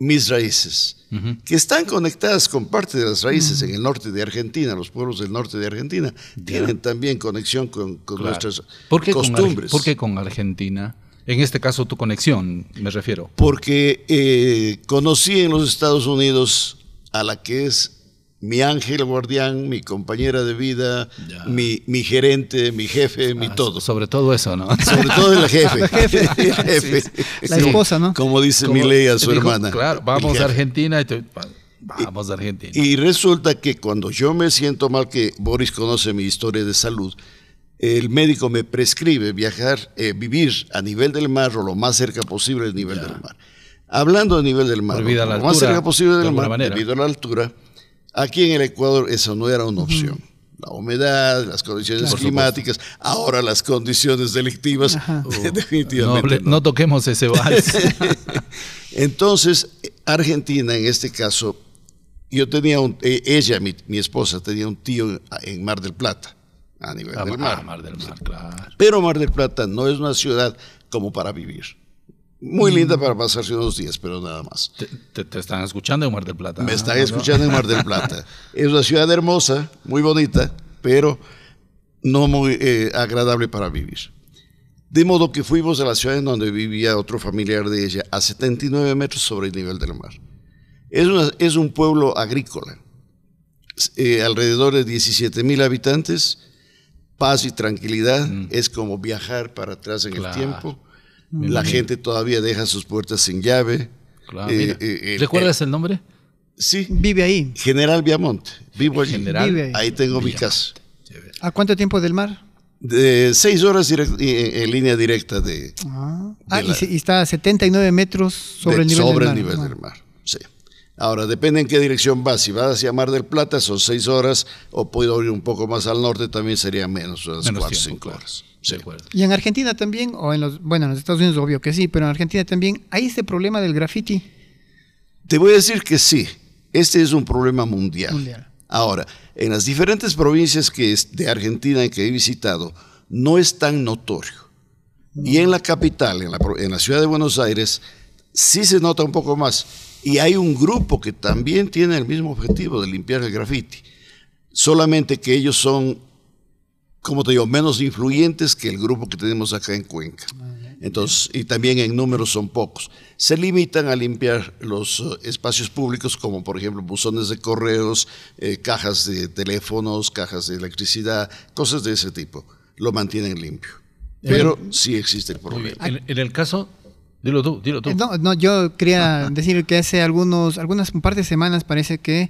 mis 0.00 0.28
raíces, 0.28 0.96
que 1.44 1.54
están 1.54 1.84
conectadas 1.84 2.48
con 2.48 2.64
parte 2.66 2.98
de 2.98 3.04
las 3.04 3.22
raíces 3.22 3.60
en 3.62 3.74
el 3.74 3.82
norte 3.82 4.10
de 4.10 4.22
Argentina, 4.22 4.74
los 4.74 4.90
pueblos 4.90 5.20
del 5.20 5.30
norte 5.30 5.58
de 5.58 5.66
Argentina 5.66 6.12
tienen 6.44 6.78
también 6.78 7.18
conexión 7.18 7.68
con, 7.68 7.96
con 7.98 8.16
Claro. 8.16 8.30
nuestras 8.30 8.62
¿Por 8.88 9.02
qué, 9.02 9.12
con 9.12 9.30
costumbres. 9.30 9.70
¿Por 9.70 9.82
qué 9.84 9.94
con 9.96 10.16
Argentina? 10.18 10.96
En 11.26 11.40
este 11.40 11.60
caso, 11.60 11.84
tu 11.84 11.96
conexión, 11.96 12.66
me 12.80 12.90
refiero. 12.90 13.30
Porque 13.36 14.04
eh, 14.08 14.78
conocí 14.86 15.40
en 15.40 15.50
los 15.50 15.68
Estados 15.68 16.06
Unidos 16.06 16.78
a 17.12 17.22
la 17.22 17.42
que 17.42 17.66
es 17.66 17.99
mi 18.40 18.62
ángel 18.62 19.04
guardián, 19.04 19.68
mi 19.68 19.82
compañera 19.82 20.42
de 20.44 20.54
vida, 20.54 21.08
mi, 21.46 21.82
mi 21.86 22.02
gerente, 22.02 22.72
mi 22.72 22.88
jefe, 22.88 23.34
mi 23.34 23.46
Ah, 23.46 23.54
todo. 23.54 23.80
Sobre 23.80 24.06
todo 24.06 24.32
eso, 24.32 24.56
¿no? 24.56 24.68
Sobre 24.82 25.08
todo 25.14 25.32
el 25.44 25.48
jefe. 25.48 25.88
jefe. 25.88 26.20
El 26.38 26.54
jefe. 26.54 27.02
La 27.48 27.56
esposa, 27.58 27.98
¿no? 27.98 28.14
Como 28.14 28.40
dice 28.40 28.66
Como 28.66 28.80
mi 28.80 28.88
ley 28.88 29.08
a 29.08 29.18
su 29.18 29.30
dijo, 29.32 29.42
hermana. 29.42 29.70
Claro, 29.70 30.00
vamos 30.04 30.40
a 30.40 30.44
Argentina. 30.46 31.00
Y 31.00 31.04
te- 31.04 31.20
va- 31.20 31.46
vamos 32.04 32.30
a 32.30 32.34
Argentina. 32.34 32.72
Y 32.74 32.96
resulta 32.96 33.54
que 33.60 33.76
cuando 33.76 34.10
yo 34.10 34.32
me 34.32 34.50
siento 34.50 34.88
mal, 34.88 35.08
que 35.08 35.32
Boris 35.38 35.70
conoce 35.72 36.12
mi 36.14 36.22
historia 36.22 36.64
de 36.64 36.72
salud, 36.74 37.12
el 37.78 38.08
médico 38.10 38.48
me 38.48 38.64
prescribe 38.64 39.32
viajar, 39.32 39.92
eh, 39.96 40.12
vivir 40.16 40.66
a 40.72 40.80
nivel 40.82 41.12
del 41.12 41.28
mar 41.28 41.54
o 41.56 41.62
lo 41.62 41.74
más 41.74 41.96
cerca 41.96 42.20
posible 42.22 42.66
del 42.66 42.74
nivel 42.74 43.00
del 43.00 43.20
mar. 43.22 43.36
Hablando 43.88 44.36
de 44.36 44.42
nivel 44.44 44.68
del 44.68 44.82
mar, 44.82 44.98
a 44.98 45.26
lo 45.26 45.40
más 45.44 45.58
cerca 45.58 45.82
posible 45.82 46.12
de 46.16 46.22
del 46.24 46.32
mar, 46.32 46.48
manera. 46.48 46.74
debido 46.74 46.92
a 46.92 46.96
la 46.96 47.04
altura, 47.06 47.50
aquí 48.14 48.44
en 48.44 48.52
el 48.52 48.62
Ecuador 48.62 49.10
eso 49.10 49.34
no 49.34 49.48
era 49.48 49.64
una 49.64 49.82
opción. 49.82 50.20
La 50.58 50.72
humedad, 50.72 51.46
las 51.46 51.62
condiciones 51.62 52.14
climáticas, 52.14 52.78
ahora 52.98 53.40
las 53.40 53.62
condiciones 53.62 54.34
delictivas, 54.34 54.98
no, 55.08 55.22
definitivamente. 55.52 56.40
no 56.42 56.62
toquemos 56.62 57.08
ese 57.08 57.28
vals. 57.28 57.72
Entonces, 58.92 59.68
Argentina, 60.04 60.74
en 60.74 60.84
este 60.84 61.10
caso, 61.10 61.56
yo 62.30 62.48
tenía 62.48 62.78
un, 62.80 62.98
eh, 63.00 63.22
ella, 63.24 63.58
mi, 63.58 63.74
mi 63.86 63.96
esposa, 63.98 64.40
tenía 64.40 64.68
un 64.68 64.76
tío 64.76 65.20
en 65.42 65.64
Mar 65.64 65.80
del 65.80 65.94
Plata, 65.94 66.36
a 66.78 66.94
nivel 66.94 67.16
Ah, 67.18 67.24
del 67.24 67.34
ah, 67.34 67.38
mar. 67.38 67.64
Mar 67.64 67.82
del 67.82 67.96
Mar, 67.96 68.18
claro. 68.22 68.56
Pero 68.76 69.00
Mar 69.00 69.18
del 69.18 69.30
Plata 69.32 69.66
no 69.66 69.88
es 69.88 69.98
una 69.98 70.12
ciudad 70.12 70.56
como 70.90 71.10
para 71.10 71.32
vivir. 71.32 71.79
Muy 72.42 72.72
linda 72.72 72.96
para 72.98 73.14
pasarse 73.14 73.54
unos 73.54 73.76
días, 73.76 73.98
pero 73.98 74.20
nada 74.20 74.42
más. 74.42 74.72
Te, 74.78 74.86
te- 75.12 75.24
te 75.24 75.38
están 75.38 75.62
escuchando 75.62 76.06
en 76.06 76.12
Mar 76.12 76.24
del 76.24 76.36
Plata. 76.36 76.62
Me 76.62 76.72
están 76.72 76.96
¿no? 76.96 77.04
escuchando 77.04 77.44
en 77.44 77.52
Mar 77.52 77.66
del 77.66 77.84
Plata. 77.84 78.24
Es 78.54 78.66
una 78.68 78.82
ciudad 78.82 79.10
hermosa, 79.10 79.70
muy 79.84 80.00
bonita, 80.00 80.50
pero 80.80 81.18
no 82.02 82.28
muy 82.28 82.56
eh, 82.58 82.90
agradable 82.94 83.46
para 83.48 83.68
vivir. 83.68 83.98
De 84.88 85.04
modo 85.04 85.30
que 85.32 85.44
fuimos 85.44 85.80
a 85.80 85.84
la 85.84 85.94
ciudad 85.94 86.16
en 86.16 86.24
donde 86.24 86.50
vivía 86.50 86.96
otro 86.96 87.18
familiar 87.18 87.68
de 87.68 87.84
ella, 87.84 88.02
a 88.10 88.20
79 88.22 88.94
metros 88.94 89.22
sobre 89.22 89.48
el 89.48 89.54
nivel 89.54 89.78
del 89.78 89.92
mar. 89.94 90.12
Es, 90.88 91.06
una- 91.06 91.30
es 91.38 91.56
un 91.56 91.70
pueblo 91.72 92.16
agrícola, 92.16 92.78
eh, 93.96 94.22
alrededor 94.22 94.72
de 94.74 94.84
17 94.84 95.42
mil 95.44 95.60
habitantes, 95.62 96.38
paz 97.18 97.44
y 97.44 97.50
tranquilidad, 97.50 98.26
es 98.50 98.70
como 98.70 98.98
viajar 98.98 99.52
para 99.52 99.74
atrás 99.74 100.06
en 100.06 100.12
Claro. 100.14 100.28
el 100.28 100.34
tiempo. 100.34 100.82
La 101.32 101.64
gente 101.64 101.96
todavía 101.96 102.40
deja 102.40 102.66
sus 102.66 102.84
puertas 102.84 103.20
sin 103.20 103.40
llave. 103.42 103.88
Claro, 104.28 104.50
Eh, 104.52 104.76
eh, 104.80 105.00
el- 105.14 105.20
¿Recuerdas 105.20 105.60
el 105.60 105.70
nombre? 105.70 106.00
Sí, 106.58 106.86
Vive 106.90 107.22
ahí. 107.22 107.52
General 107.56 108.02
Viamonte, 108.02 108.50
vivo 108.76 109.00
allí. 109.00 109.12
General. 109.12 109.48
Vive 109.48 109.62
ahí. 109.66 109.72
Ahí 109.74 109.90
tengo 109.92 110.20
mi 110.20 110.32
casa. 110.32 110.74
¿A 111.40 111.50
cuánto 111.50 111.74
tiempo 111.76 112.00
del 112.00 112.12
mar? 112.12 112.44
De 112.80 113.32
seis 113.34 113.62
horas 113.62 113.90
direct- 113.90 114.20
en, 114.20 114.62
en 114.62 114.70
línea 114.70 114.96
directa 114.96 115.40
de, 115.40 115.74
Ah, 115.86 116.32
De 116.38 116.44
Ah, 116.50 116.62
la- 116.62 116.72
y, 116.72 116.74
se- 116.74 116.86
y 116.90 116.96
está 116.96 117.20
a 117.22 117.26
79 117.26 117.92
metros 117.92 118.34
sobre 118.34 118.76
de- 118.76 118.82
el 118.82 118.88
nivel 118.88 119.02
sobre 119.04 119.26
del 119.26 119.34
mar. 119.34 119.36
el 119.36 119.42
nivel 119.44 119.58
Ah. 119.58 119.68
del 119.68 119.76
mar. 119.80 119.92
Sí. 120.24 120.38
Ahora, 121.00 121.26
depende 121.26 121.60
en 121.60 121.66
qué 121.66 121.78
dirección 121.80 122.22
vas. 122.22 122.42
Si 122.42 122.52
vas 122.52 122.74
hacia 122.74 122.92
Mar 122.92 123.10
del 123.10 123.24
Plata, 123.24 123.58
son 123.58 123.80
seis 123.80 124.06
horas, 124.06 124.46
o 124.70 124.90
puedo 124.90 125.22
ir 125.22 125.30
un 125.30 125.40
poco 125.40 125.66
más 125.66 125.86
al 125.86 126.02
norte, 126.02 126.28
también 126.28 126.58
sería 126.58 126.86
menos, 126.88 127.26
unas 127.26 127.46
Menos 127.46 127.60
cuatro, 127.60 127.78
tiempo, 127.78 127.90
cinco 127.90 128.00
claro. 128.00 128.18
horas. 128.18 128.44
Sí. 128.60 128.76
Y 129.14 129.22
en 129.22 129.32
Argentina 129.32 129.72
también, 129.72 130.12
o 130.14 130.34
en 130.34 130.42
los, 130.42 130.60
bueno, 130.62 130.84
en 130.84 130.90
los 130.90 130.98
Estados 130.98 131.22
Unidos 131.22 131.38
obvio 131.38 131.62
que 131.62 131.72
sí, 131.72 131.88
pero 131.88 132.04
en 132.04 132.10
Argentina 132.10 132.44
también 132.44 132.84
hay 132.90 133.06
este 133.06 133.24
problema 133.24 133.62
del 133.62 133.72
graffiti 133.72 134.22
Te 135.26 135.38
voy 135.38 135.52
a 135.52 135.54
decir 135.54 135.82
que 135.82 135.98
sí, 135.98 136.28
este 136.74 137.00
es 137.00 137.14
un 137.14 137.24
problema 137.24 137.64
mundial. 137.64 138.12
mundial. 138.12 138.46
Ahora, 138.68 139.06
en 139.34 139.52
las 139.52 139.64
diferentes 139.64 140.14
provincias 140.14 140.70
que 140.70 140.92
es 140.92 141.12
de 141.12 141.30
Argentina 141.30 141.88
que 141.88 142.06
he 142.06 142.10
visitado, 142.10 142.74
no 143.08 143.38
es 143.38 143.58
tan 143.58 143.82
notorio. 143.84 144.50
Y 145.16 145.38
en 145.38 145.50
la 145.50 145.60
capital, 145.60 146.20
en 146.20 146.30
la, 146.30 146.38
en 146.58 146.70
la 146.70 146.78
ciudad 146.78 147.00
de 147.00 147.06
Buenos 147.06 147.38
Aires, 147.38 147.80
sí 148.34 148.66
se 148.66 148.78
nota 148.80 149.02
un 149.02 149.12
poco 149.12 149.34
más. 149.34 149.64
Y 150.02 150.18
hay 150.18 150.36
un 150.36 150.54
grupo 150.54 151.00
que 151.00 151.12
también 151.12 151.70
tiene 151.70 151.96
el 151.96 152.06
mismo 152.06 152.32
objetivo 152.32 152.80
de 152.80 152.88
limpiar 152.88 153.22
el 153.22 153.30
graffiti. 153.30 153.78
Solamente 154.52 155.20
que 155.20 155.34
ellos 155.34 155.56
son, 155.56 155.98
como 157.02 157.22
te 157.22 157.32
digo, 157.32 157.46
menos 157.46 157.80
influyentes 157.80 158.56
que 158.56 158.68
el 158.68 158.78
grupo 158.78 159.08
que 159.08 159.16
tenemos 159.16 159.52
acá 159.52 159.74
en 159.74 159.84
Cuenca. 159.84 160.26
Entonces, 160.80 161.28
y 161.34 161.44
también 161.44 161.78
en 161.78 161.94
números 161.94 162.30
son 162.30 162.48
pocos. 162.48 162.90
Se 163.18 163.36
limitan 163.36 163.88
a 163.88 163.96
limpiar 163.96 164.54
los 164.60 165.00
eh, 165.00 165.28
espacios 165.28 165.68
públicos, 165.68 166.16
como 166.16 166.42
por 166.42 166.56
ejemplo 166.56 166.80
buzones 166.82 167.28
de 167.28 167.38
correos, 167.38 168.08
eh, 168.38 168.56
cajas 168.56 169.04
de 169.04 169.28
teléfonos, 169.28 170.10
cajas 170.10 170.46
de 170.46 170.56
electricidad, 170.56 171.30
cosas 171.52 171.84
de 171.84 171.92
ese 171.92 172.10
tipo. 172.10 172.46
Lo 172.76 172.92
mantienen 172.92 173.38
limpio. 173.38 173.72
Pero 174.22 174.58
sí 174.70 174.96
existe 174.96 175.34
el 175.34 175.38
problema. 175.38 175.86
en 175.86 176.18
el 176.18 176.32
caso, 176.32 176.68
dilo 177.22 177.42
tú, 177.42 177.60
dilo 177.62 177.80
tú. 177.82 177.90
Eh, 177.90 177.94
No, 177.94 178.16
no, 178.18 178.34
yo 178.34 178.76
quería 178.76 179.28
decir 179.30 179.64
que 179.64 179.78
hace 179.78 180.02
algunos, 180.02 180.58
algunas 180.58 180.90
un 180.94 181.00
par 181.00 181.14
de 181.14 181.24
semanas 181.24 181.64
parece 181.64 181.98
que 181.98 182.28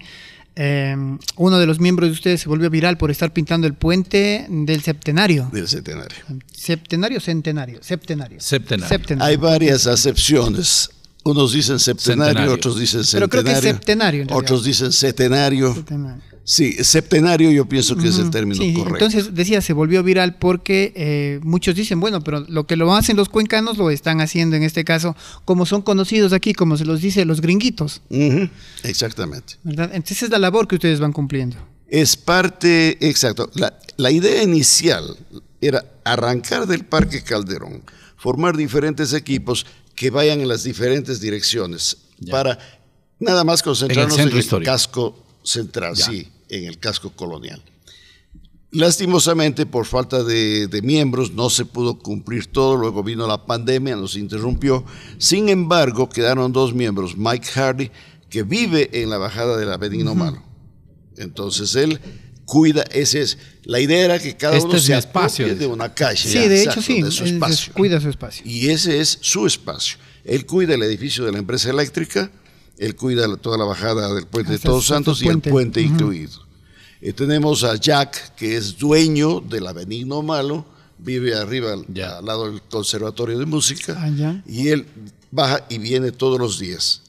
eh, 0.57 0.97
uno 1.37 1.59
de 1.59 1.67
los 1.67 1.79
miembros 1.81 2.09
de 2.11 2.13
ustedes 2.15 2.41
se 2.41 2.49
volvió 2.49 2.69
viral 2.71 2.99
por 2.99 3.11
estar 3.11 3.33
pintando 3.33 3.67
el 3.67 3.75
puente 3.75 4.47
del 4.49 4.83
septenario. 4.83 5.49
Del 5.53 5.69
centenario. 5.69 6.17
¿Septenario 6.53 7.19
o 7.19 7.21
centenario? 7.21 7.79
Septenario. 7.83 8.41
Septenario. 8.41 8.89
Septenario. 8.89 9.25
Hay 9.31 9.37
varias 9.37 9.87
acepciones. 9.87 10.91
Unos 11.23 11.53
dicen 11.53 11.79
septenario, 11.79 12.25
Centenario. 12.29 12.55
otros 12.55 12.79
dicen 12.79 13.03
Pero 13.13 13.29
creo 13.29 13.43
centenario. 13.43 13.63
que 13.63 13.69
es 13.69 13.75
septenario. 13.77 14.27
Otros 14.31 14.65
dicen 14.65 14.91
centenario. 14.91 15.75
Septenario. 15.75 16.23
Sí, 16.53 16.73
septenario 16.83 17.53
yo 17.53 17.65
pienso 17.67 17.95
que 17.97 18.09
es 18.09 18.19
el 18.19 18.29
término 18.31 18.61
Sí, 18.61 18.75
correcto. 18.75 18.97
Entonces, 19.05 19.35
decía, 19.37 19.61
se 19.61 19.73
volvió 19.73 20.03
viral 20.03 20.37
porque 20.37 20.93
eh, 20.97 21.39
muchos 21.45 21.77
dicen, 21.77 22.01
bueno, 22.01 22.25
pero 22.25 22.41
lo 22.49 22.67
que 22.67 22.75
lo 22.75 22.93
hacen 22.93 23.17
los 23.17 23.29
cuencanos 23.29 23.79
lo 23.79 23.89
están 23.89 24.21
haciendo 24.21 24.57
en 24.57 24.65
este 24.65 24.85
caso, 24.85 25.15
como 25.45 25.65
son 25.65 25.83
conocidos 25.83 26.33
aquí, 26.33 26.53
como 26.53 26.77
se 26.77 26.85
los 26.85 27.01
dice 27.03 27.25
los 27.25 27.41
gringuitos, 27.41 28.03
Exactamente. 28.83 29.55
¿verdad? 29.63 29.91
Entonces 29.95 30.25
es 30.25 30.31
la 30.31 30.41
labor 30.41 30.67
que 30.67 30.75
ustedes 30.75 30.99
van 30.99 31.13
cumpliendo. 31.13 31.57
Es 31.89 32.17
parte, 32.17 32.99
exacto. 33.09 33.49
La, 33.55 33.79
la 33.97 34.11
idea 34.11 34.43
inicial 34.43 35.17
era 35.61 35.85
arrancar 36.03 36.67
del 36.67 36.85
Parque 36.85 37.23
Calderón, 37.23 37.83
formar 38.17 38.57
diferentes 38.57 39.13
equipos 39.13 39.67
que 39.95 40.11
vayan 40.11 40.41
en 40.41 40.49
las 40.49 40.65
diferentes 40.65 41.21
direcciones 41.21 41.97
Ya. 42.19 42.33
para 42.33 42.59
nada 43.21 43.45
más 43.45 43.63
concentrarnos 43.63 44.15
en 44.15 44.23
centro 44.25 44.37
el, 44.39 44.45
histórico. 44.45 44.71
casco 44.73 45.25
central, 45.45 45.95
Ya. 45.95 46.07
sí, 46.07 46.29
en 46.51 46.65
el 46.67 46.79
casco 46.79 47.11
colonial. 47.11 47.63
Lastimosamente, 48.73 49.67
por 49.67 49.85
falta 49.85 50.23
de, 50.23 50.69
de 50.69 50.83
miembros, 50.83 51.33
no 51.33 51.51
se 51.51 51.65
pudo 51.65 51.99
cumplir 51.99 52.47
todo. 52.47 52.77
Luego 52.77 53.03
vino 53.03 53.27
la 53.27 53.45
pandemia, 53.45 53.97
nos 53.97 54.15
interrumpió. 54.17 54.85
Sin 55.19 55.49
embargo, 55.49 56.09
quedaron 56.09 56.53
dos 56.53 56.73
miembros, 56.73 57.17
Mike 57.17 57.49
Hardy, 57.49 57.91
que 58.29 58.45
vive 58.45 58.89
en 59.03 59.11
la 59.11 59.19
bajada 59.19 59.57
de 59.57 59.67
la 59.67 59.77
Benigno 59.77 60.15
Malo. 60.15 60.41
Entonces 61.17 61.75
él 61.75 61.99
cuida, 62.45 62.85
ese 62.93 63.23
es. 63.23 63.39
La 63.65 63.81
idea 63.81 64.05
era 64.05 64.19
que 64.21 64.37
cada 64.37 64.57
Este 64.57 64.69
uno 64.69 64.77
es 64.79 64.85
se 64.85 64.97
espacio, 64.97 65.53
de 65.57 65.67
una 65.67 65.93
calle. 65.93 66.29
Sí, 66.29 66.49
de 66.49 66.63
hecho 66.63 66.81
sí, 66.81 67.03
de 67.03 67.11
su 67.11 67.25
es- 67.25 67.31
es- 67.31 67.35
espacio. 67.35 67.73
cuida 67.75 68.01
su 68.01 68.09
espacio. 68.09 68.45
Y 68.47 68.69
ese 68.69 69.01
es 69.01 69.19
su 69.21 69.47
espacio. 69.49 69.99
Él 70.25 70.47
cuida 70.47 70.75
el 70.75 70.83
edificio 70.85 71.25
de 71.25 71.33
la 71.33 71.39
empresa 71.39 71.71
eléctrica, 71.71 72.31
él 72.81 72.97
cuida 72.97 73.37
toda 73.37 73.57
la 73.59 73.65
bajada 73.65 74.13
del 74.15 74.27
puente 74.27 74.53
de 74.53 74.59
Todos 74.59 74.87
Santos 74.87 75.23
y 75.23 75.29
el 75.29 75.41
puente. 75.41 75.81
incluido. 75.83 76.47
Eh, 77.03 77.13
tenemos 77.13 77.63
a 77.63 77.77
Jack, 77.77 78.35
que 78.35 78.57
es 78.57 78.77
dueño 78.79 79.41
de 79.41 79.61
la 79.61 79.73
Benigno 79.73 80.23
Malo, 80.23 80.65
vive 80.99 81.35
arriba 81.35 81.73
al, 81.75 81.85
Ya. 81.93 82.19
al 82.19 82.25
lado 82.27 82.51
del 82.51 82.61
Conservatorio 82.63 83.39
de 83.39 83.47
Música, 83.47 83.97
Ah, 83.99 84.43
y 84.47 84.69
él 84.69 84.87
baja 85.31 85.65
y 85.69 85.79
viene 85.79 86.11
todos 86.11 86.39
los 86.41 86.59
días. 86.59 87.03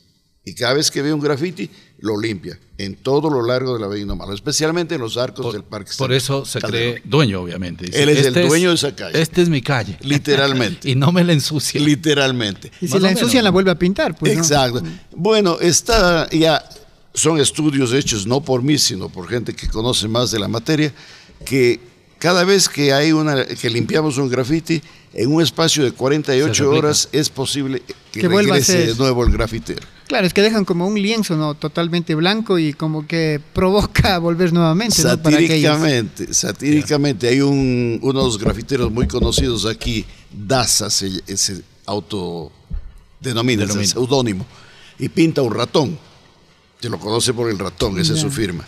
Y 0.45 0.53
cada 0.55 0.73
vez 0.73 0.91
que 0.91 1.01
ve 1.01 1.13
un 1.13 1.19
graffiti, 1.21 1.69
lo 2.01 2.19
limpia 2.19 2.59
en 2.77 2.95
todo 2.95 3.29
lo 3.29 3.45
largo 3.45 3.75
de 3.75 3.79
la 3.79 3.87
Benigno 3.87 4.15
Malo, 4.15 4.33
especialmente 4.33 4.95
en 4.95 5.01
los 5.01 5.15
arcos 5.17 5.45
Por, 5.45 5.53
del 5.53 5.63
Parque 5.63 5.91
por 5.97 6.11
eso 6.11 6.45
se 6.45 6.59
Calderón. 6.59 6.93
cree 6.93 7.01
dueño, 7.05 7.41
obviamente. 7.41 7.85
Dice, 7.85 8.01
Él 8.03 8.09
es 8.09 8.19
el 8.19 8.25
"Este 8.27 8.47
dueño 8.47 8.69
de 8.69 8.75
esa 8.75 8.95
calle". 8.95 9.21
Esta 9.21 9.41
es 9.41 9.49
mi 9.49 9.61
calle. 9.61 9.97
Literalmente. 10.01 10.89
y 10.89 10.95
no 10.95 11.11
me 11.11 11.23
la 11.23 11.33
ensucie. 11.33 11.79
Literalmente. 11.79 12.71
Y 12.81 12.87
si 12.87 12.93
Más 12.93 13.01
la 13.03 13.09
menos. 13.13 13.33
la 13.35 13.49
vuelve 13.51 13.71
a 13.71 13.75
pintar. 13.77 14.17
Pues, 14.17 14.33
¿no? 14.35 14.39
Exacto. 14.41 14.81
Bueno, 15.15 15.57
está 15.59 16.27
ya, 16.31 16.63
son 17.13 17.39
estudios 17.39 17.93
hechos 17.93 18.25
no 18.25 18.41
por 18.41 18.63
mí, 18.63 18.77
sino 18.79 19.09
por 19.09 19.27
gente 19.29 19.53
que 19.53 19.67
conoce 19.67 20.07
más 20.07 20.31
de 20.31 20.39
la 20.39 20.47
materia, 20.47 20.91
que 21.45 21.79
cada 22.21 22.43
vez 22.43 22.69
que 22.69 22.93
hay 22.93 23.11
una, 23.11 23.45
que 23.45 23.67
limpiamos 23.67 24.19
un 24.19 24.29
graffiti, 24.29 24.79
en 25.11 25.33
un 25.33 25.41
espacio 25.41 25.83
de 25.83 25.89
Se 25.89 25.95
48 25.95 26.47
replica. 26.47 26.69
horas 26.69 27.09
es 27.11 27.29
posible 27.29 27.81
que, 28.11 28.21
Que 28.21 28.27
vuelva 28.27 28.57
a 28.57 28.59
regrese 28.59 28.85
de 28.85 28.95
nuevo 28.95 29.25
el 29.25 29.31
grafitero. 29.31 29.81
Claro, 30.05 30.27
es 30.27 30.33
que 30.33 30.43
dejan 30.43 30.63
como 30.63 30.85
un 30.85 31.01
lienzo, 31.01 31.35
¿no? 31.35 31.55
Totalmente 31.55 32.13
blanco 32.13 32.59
y 32.59 32.73
como 32.73 33.07
que 33.07 33.41
provoca 33.53 34.17
volver 34.19 34.53
nuevamente, 34.53 35.01
¿no? 35.01 35.19
Para 35.19 35.37
aquellos. 35.37 35.71
Satíricamente, 35.71 36.33
satíricamente, 36.33 37.27
hay 37.27 37.41
un, 37.41 37.97
unos 38.03 38.37
grafiteros 38.37 38.91
muy 38.91 39.07
conocidos 39.07 39.65
aquí, 39.65 40.05
Daza 40.31 40.91
se, 40.91 41.23
se 41.35 41.63
autodenomina, 41.87 43.63
es 43.63 43.75
el 43.75 43.87
seudónimo, 43.87 44.45
y 44.99 45.09
pinta 45.09 45.41
un 45.41 45.55
ratón. 45.55 45.97
Se 46.79 46.87
lo 46.87 46.99
conoce 46.99 47.33
por 47.33 47.49
el 47.49 47.57
ratón, 47.57 47.99
esa 47.99 48.13
es 48.13 48.19
su 48.19 48.29
firma. 48.29 48.63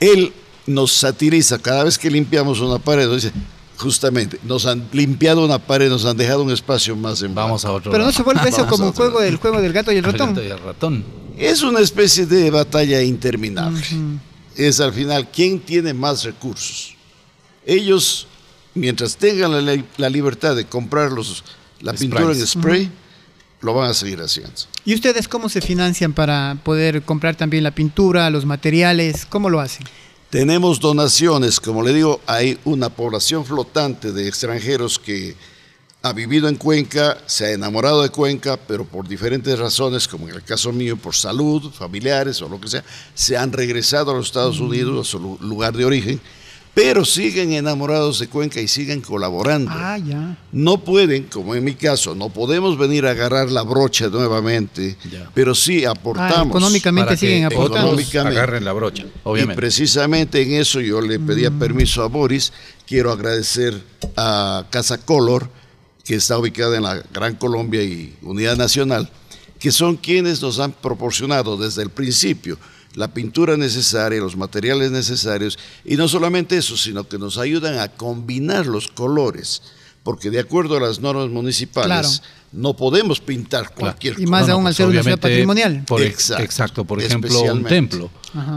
Él 0.00 0.32
nos 0.68 0.92
satiriza 0.92 1.58
cada 1.58 1.84
vez 1.84 1.98
que 1.98 2.10
limpiamos 2.10 2.60
una 2.60 2.78
pared, 2.78 3.06
nos 3.06 3.22
dice, 3.22 3.34
justamente, 3.76 4.38
nos 4.44 4.66
han 4.66 4.86
limpiado 4.92 5.44
una 5.44 5.58
pared, 5.58 5.88
nos 5.88 6.04
han 6.04 6.16
dejado 6.16 6.42
un 6.42 6.50
espacio 6.50 6.94
más 6.96 7.22
en 7.22 7.34
Vamos 7.34 7.64
a 7.64 7.72
otro 7.72 7.90
Pero 7.92 8.04
no 8.04 8.12
se 8.12 8.22
vuelve 8.22 8.48
eso 8.48 8.66
como 8.66 8.86
un 8.86 8.92
juego 8.92 9.20
del 9.20 9.36
juego 9.36 9.60
del 9.60 9.72
gato 9.72 9.90
y 9.92 9.96
el 9.96 10.04
El 10.04 10.12
ratón. 10.12 10.28
gato 10.30 10.42
y 10.44 10.50
el 10.50 10.58
ratón. 10.58 11.04
Es 11.36 11.62
una 11.62 11.80
especie 11.80 12.26
de 12.26 12.50
batalla 12.50 13.00
interminable. 13.02 13.80
Es 14.56 14.80
al 14.80 14.92
final 14.92 15.28
quién 15.30 15.60
tiene 15.60 15.94
más 15.94 16.24
recursos. 16.24 16.94
Ellos, 17.64 18.26
mientras 18.74 19.16
tengan 19.16 19.52
la, 19.52 19.60
li- 19.74 19.84
la 19.96 20.08
libertad 20.10 20.56
de 20.56 20.64
comprar 20.64 21.12
los, 21.12 21.44
la 21.80 21.92
pintura 21.92 22.32
en 22.32 22.46
spray, 22.46 22.90
lo 23.60 23.74
van 23.74 23.90
a 23.90 23.94
seguir 23.94 24.20
haciendo. 24.20 24.52
¿Y 24.84 24.94
ustedes 24.94 25.28
cómo 25.28 25.48
se 25.48 25.60
financian 25.60 26.12
para 26.12 26.56
poder 26.64 27.02
comprar 27.02 27.36
también 27.36 27.62
la 27.62 27.70
pintura, 27.72 28.30
los 28.30 28.44
materiales? 28.44 29.26
¿Cómo 29.26 29.48
lo 29.50 29.60
hacen? 29.60 29.86
Tenemos 30.30 30.78
donaciones, 30.78 31.58
como 31.58 31.82
le 31.82 31.94
digo, 31.94 32.20
hay 32.26 32.58
una 32.66 32.90
población 32.90 33.46
flotante 33.46 34.12
de 34.12 34.28
extranjeros 34.28 34.98
que 34.98 35.34
ha 36.02 36.12
vivido 36.12 36.48
en 36.48 36.56
Cuenca, 36.56 37.16
se 37.26 37.46
ha 37.46 37.52
enamorado 37.52 38.02
de 38.02 38.10
Cuenca, 38.10 38.58
pero 38.58 38.84
por 38.84 39.08
diferentes 39.08 39.58
razones, 39.58 40.06
como 40.06 40.28
en 40.28 40.34
el 40.34 40.42
caso 40.42 40.70
mío, 40.70 40.98
por 40.98 41.14
salud, 41.14 41.72
familiares 41.72 42.42
o 42.42 42.48
lo 42.48 42.60
que 42.60 42.68
sea, 42.68 42.84
se 43.14 43.38
han 43.38 43.52
regresado 43.52 44.10
a 44.10 44.14
los 44.14 44.26
Estados 44.26 44.60
Unidos, 44.60 45.08
a 45.08 45.10
su 45.10 45.18
lu- 45.18 45.38
lugar 45.40 45.74
de 45.74 45.86
origen, 45.86 46.20
pero 46.80 47.04
siguen 47.04 47.52
enamorados 47.52 48.20
de 48.20 48.28
Cuenca 48.28 48.60
y 48.60 48.68
siguen 48.68 49.00
colaborando. 49.00 49.68
Ah, 49.74 49.98
ya. 49.98 50.38
No 50.52 50.84
pueden, 50.84 51.24
como 51.24 51.56
en 51.56 51.64
mi 51.64 51.74
caso, 51.74 52.14
no 52.14 52.28
podemos 52.28 52.78
venir 52.78 53.04
a 53.06 53.10
agarrar 53.10 53.50
la 53.50 53.62
brocha 53.62 54.06
nuevamente, 54.08 54.96
Ya. 55.10 55.28
pero 55.34 55.56
sí 55.56 55.84
aportamos. 55.84 56.38
Ah, 56.38 56.58
económicamente 56.58 57.06
Para 57.08 57.16
siguen 57.16 57.48
que 57.48 57.54
aportando. 57.56 57.88
Económicamente. 57.88 58.38
agarren 58.38 58.64
la 58.64 58.72
brocha, 58.72 59.02
Y 59.02 59.10
obviamente. 59.24 59.56
precisamente 59.60 60.40
en 60.40 60.52
eso 60.52 60.80
yo 60.80 61.00
le 61.00 61.18
pedía 61.18 61.50
Mm. 61.50 61.58
permiso 61.58 62.02
a 62.04 62.06
Boris. 62.06 62.52
Quiero 62.86 63.10
agradecer 63.10 63.82
a 64.16 64.64
Casa 64.70 64.98
Color, 64.98 65.50
que 66.04 66.14
está 66.14 66.38
ubicada 66.38 66.76
en 66.76 66.84
la 66.84 67.02
Gran 67.12 67.34
Colombia 67.34 67.82
y 67.82 68.14
Unidad 68.22 68.56
Nacional, 68.56 69.10
que 69.58 69.72
son 69.72 69.96
quienes 69.96 70.40
nos 70.40 70.60
han 70.60 70.70
proporcionado 70.70 71.56
desde 71.56 71.82
el 71.82 71.90
principio 71.90 72.56
la 72.94 73.08
pintura 73.12 73.56
necesaria, 73.56 74.20
los 74.20 74.36
materiales 74.36 74.90
necesarios, 74.90 75.58
y 75.84 75.96
no 75.96 76.08
solamente 76.08 76.56
eso, 76.56 76.76
sino 76.76 77.06
que 77.08 77.18
nos 77.18 77.38
ayudan 77.38 77.78
a 77.78 77.88
combinar 77.88 78.66
los 78.66 78.88
colores, 78.88 79.62
porque 80.02 80.30
de 80.30 80.40
acuerdo 80.40 80.76
a 80.76 80.80
las 80.80 81.00
normas 81.00 81.28
municipales, 81.28 81.88
Claro. 82.20 82.34
no 82.52 82.74
podemos 82.74 83.20
pintar 83.20 83.74
cualquier 83.74 84.18
Y 84.18 84.26
más 84.26 84.42
cosa. 84.42 84.52
aún 84.54 84.66
al 84.66 84.74
ser 84.74 84.86
una 84.86 85.02
ciudad 85.02 85.18
patrimonial. 85.20 85.84
por 85.86 86.00
ex- 86.02 86.14
Exacto. 86.30 86.42
exacto. 86.44 86.84
Por 86.84 87.02
ejemplo, 87.02 87.40
un 87.42 87.64
templo. 87.64 88.10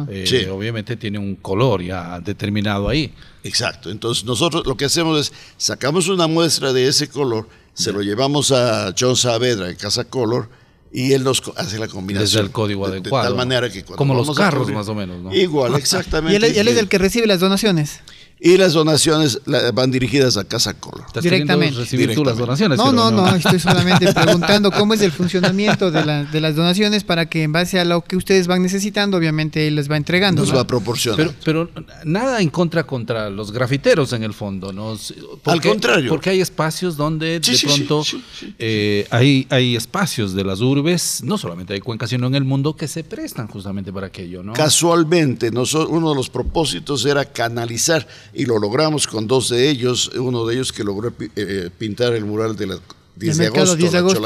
Eh, 0.09 0.25
Sí. 0.27 0.45
Obviamente 0.49 0.95
tiene 0.97 1.19
un 1.19 1.35
color 1.35 1.81
ya 1.83 2.19
determinado 2.19 2.87
ahí. 2.89 3.13
Exacto. 3.43 3.89
Entonces 3.89 4.23
nosotros 4.23 4.65
lo 4.65 4.75
que 4.77 4.85
hacemos 4.85 5.19
es 5.19 5.33
sacamos 5.57 6.07
una 6.07 6.27
muestra 6.27 6.71
de 6.73 6.87
ese 6.87 7.09
color, 7.09 7.47
se 7.73 7.91
lo 7.91 8.01
llevamos 8.01 8.51
a 8.51 8.93
John 8.97 9.15
Saavedra 9.15 9.69
en 9.69 9.75
Casa 9.75 10.03
Color 10.05 10.49
y 10.93 11.13
él 11.13 11.23
nos 11.23 11.41
co- 11.41 11.53
hace 11.57 11.79
la 11.79 11.87
combinación. 11.87 12.25
Desde 12.27 12.39
el 12.41 12.51
código 12.51 12.85
de, 12.87 12.93
de 12.95 12.99
adecuado. 12.99 13.27
tal 13.27 13.35
manera 13.37 13.69
que 13.69 13.83
cuando 13.83 13.97
Como 13.97 14.13
los 14.13 14.29
a 14.29 14.33
carros, 14.41 14.69
más 14.71 14.87
o 14.89 14.95
menos, 14.95 15.21
¿no? 15.21 15.33
Igual, 15.33 15.71
Y 15.75 15.75
exactamente. 15.77 16.35
él, 16.35 16.43
él 16.55 16.67
es 16.67 16.77
el 16.77 16.87
que 16.87 16.97
recibe 16.97 17.27
las 17.27 17.39
donaciones. 17.39 17.99
Y 18.43 18.57
las 18.57 18.73
donaciones 18.73 19.39
van 19.73 19.91
dirigidas 19.91 20.35
a 20.35 20.43
Casa 20.43 20.73
Color. 20.73 21.03
¿Estás 21.05 21.23
Directamente. 21.23 21.77
recibir 21.77 22.15
tú 22.15 22.25
las 22.25 22.37
donaciones? 22.37 22.75
No, 22.75 22.91
no, 22.91 23.11
no, 23.11 23.35
estoy 23.35 23.59
solamente 23.59 24.11
preguntando 24.11 24.71
cómo 24.71 24.95
es 24.95 25.01
el 25.01 25.11
funcionamiento 25.11 25.91
de, 25.91 26.03
la- 26.03 26.23
de 26.23 26.41
las 26.41 26.55
donaciones 26.55 27.03
para 27.03 27.27
que 27.27 27.43
en 27.43 27.51
base 27.51 27.79
a 27.79 27.85
lo 27.85 28.03
que 28.03 28.15
ustedes 28.15 28.47
van 28.47 28.63
necesitando, 28.63 29.17
obviamente 29.17 29.67
él 29.67 29.75
les 29.75 29.91
va 29.91 29.95
entregando. 29.95 30.41
Nos 30.41 30.49
¿no? 30.49 30.55
va 30.55 30.61
a 30.61 30.67
proporcionar. 30.67 31.17
Pero, 31.43 31.67
pero 31.75 31.85
nada 32.03 32.41
en 32.41 32.49
contra 32.49 32.83
contra 32.87 33.29
los 33.29 33.51
grafiteros 33.51 34.11
en 34.13 34.23
el 34.23 34.33
fondo, 34.33 34.73
¿no? 34.73 34.97
Al 35.45 35.61
contrario. 35.61 36.09
Porque 36.09 36.31
hay 36.31 36.41
espacios 36.41 36.97
donde 36.97 37.39
Sí, 37.43 37.51
de 37.51 37.57
sí, 37.59 37.65
pronto 37.67 38.03
sí, 38.03 38.23
sí. 38.39 38.55
eh, 38.57 39.07
hay, 39.11 39.45
hay 39.51 39.75
espacios 39.75 40.33
de 40.33 40.43
las 40.43 40.61
urbes, 40.61 41.21
no 41.23 41.37
solamente 41.37 41.73
de 41.73 41.81
Cuenca, 41.81 42.07
sino 42.07 42.25
en 42.25 42.33
el 42.33 42.43
mundo, 42.43 42.75
que 42.75 42.87
se 42.87 43.03
prestan 43.03 43.47
justamente 43.47 43.93
para 43.93 44.07
aquello, 44.07 44.41
¿no? 44.41 44.53
Casualmente, 44.53 45.51
uno 45.51 46.09
de 46.09 46.15
los 46.15 46.29
propósitos 46.31 47.05
era 47.05 47.23
canalizar, 47.25 48.07
y 48.33 48.45
lo 48.45 48.59
logramos 48.59 49.07
con 49.07 49.27
dos 49.27 49.49
de 49.49 49.69
ellos, 49.69 50.09
uno 50.15 50.45
de 50.45 50.55
ellos 50.55 50.71
que 50.71 50.83
logró 50.83 51.11
pi- 51.11 51.31
eh, 51.35 51.69
pintar 51.77 52.13
el 52.13 52.25
mural 52.25 52.55
de 52.55 52.67
la 52.67 52.79
10 53.15 53.37
de 53.37 53.43
agosto, 53.47 53.75
10 53.75 53.91
de 53.91 53.97
la 53.97 53.99
agosto, 53.99 54.19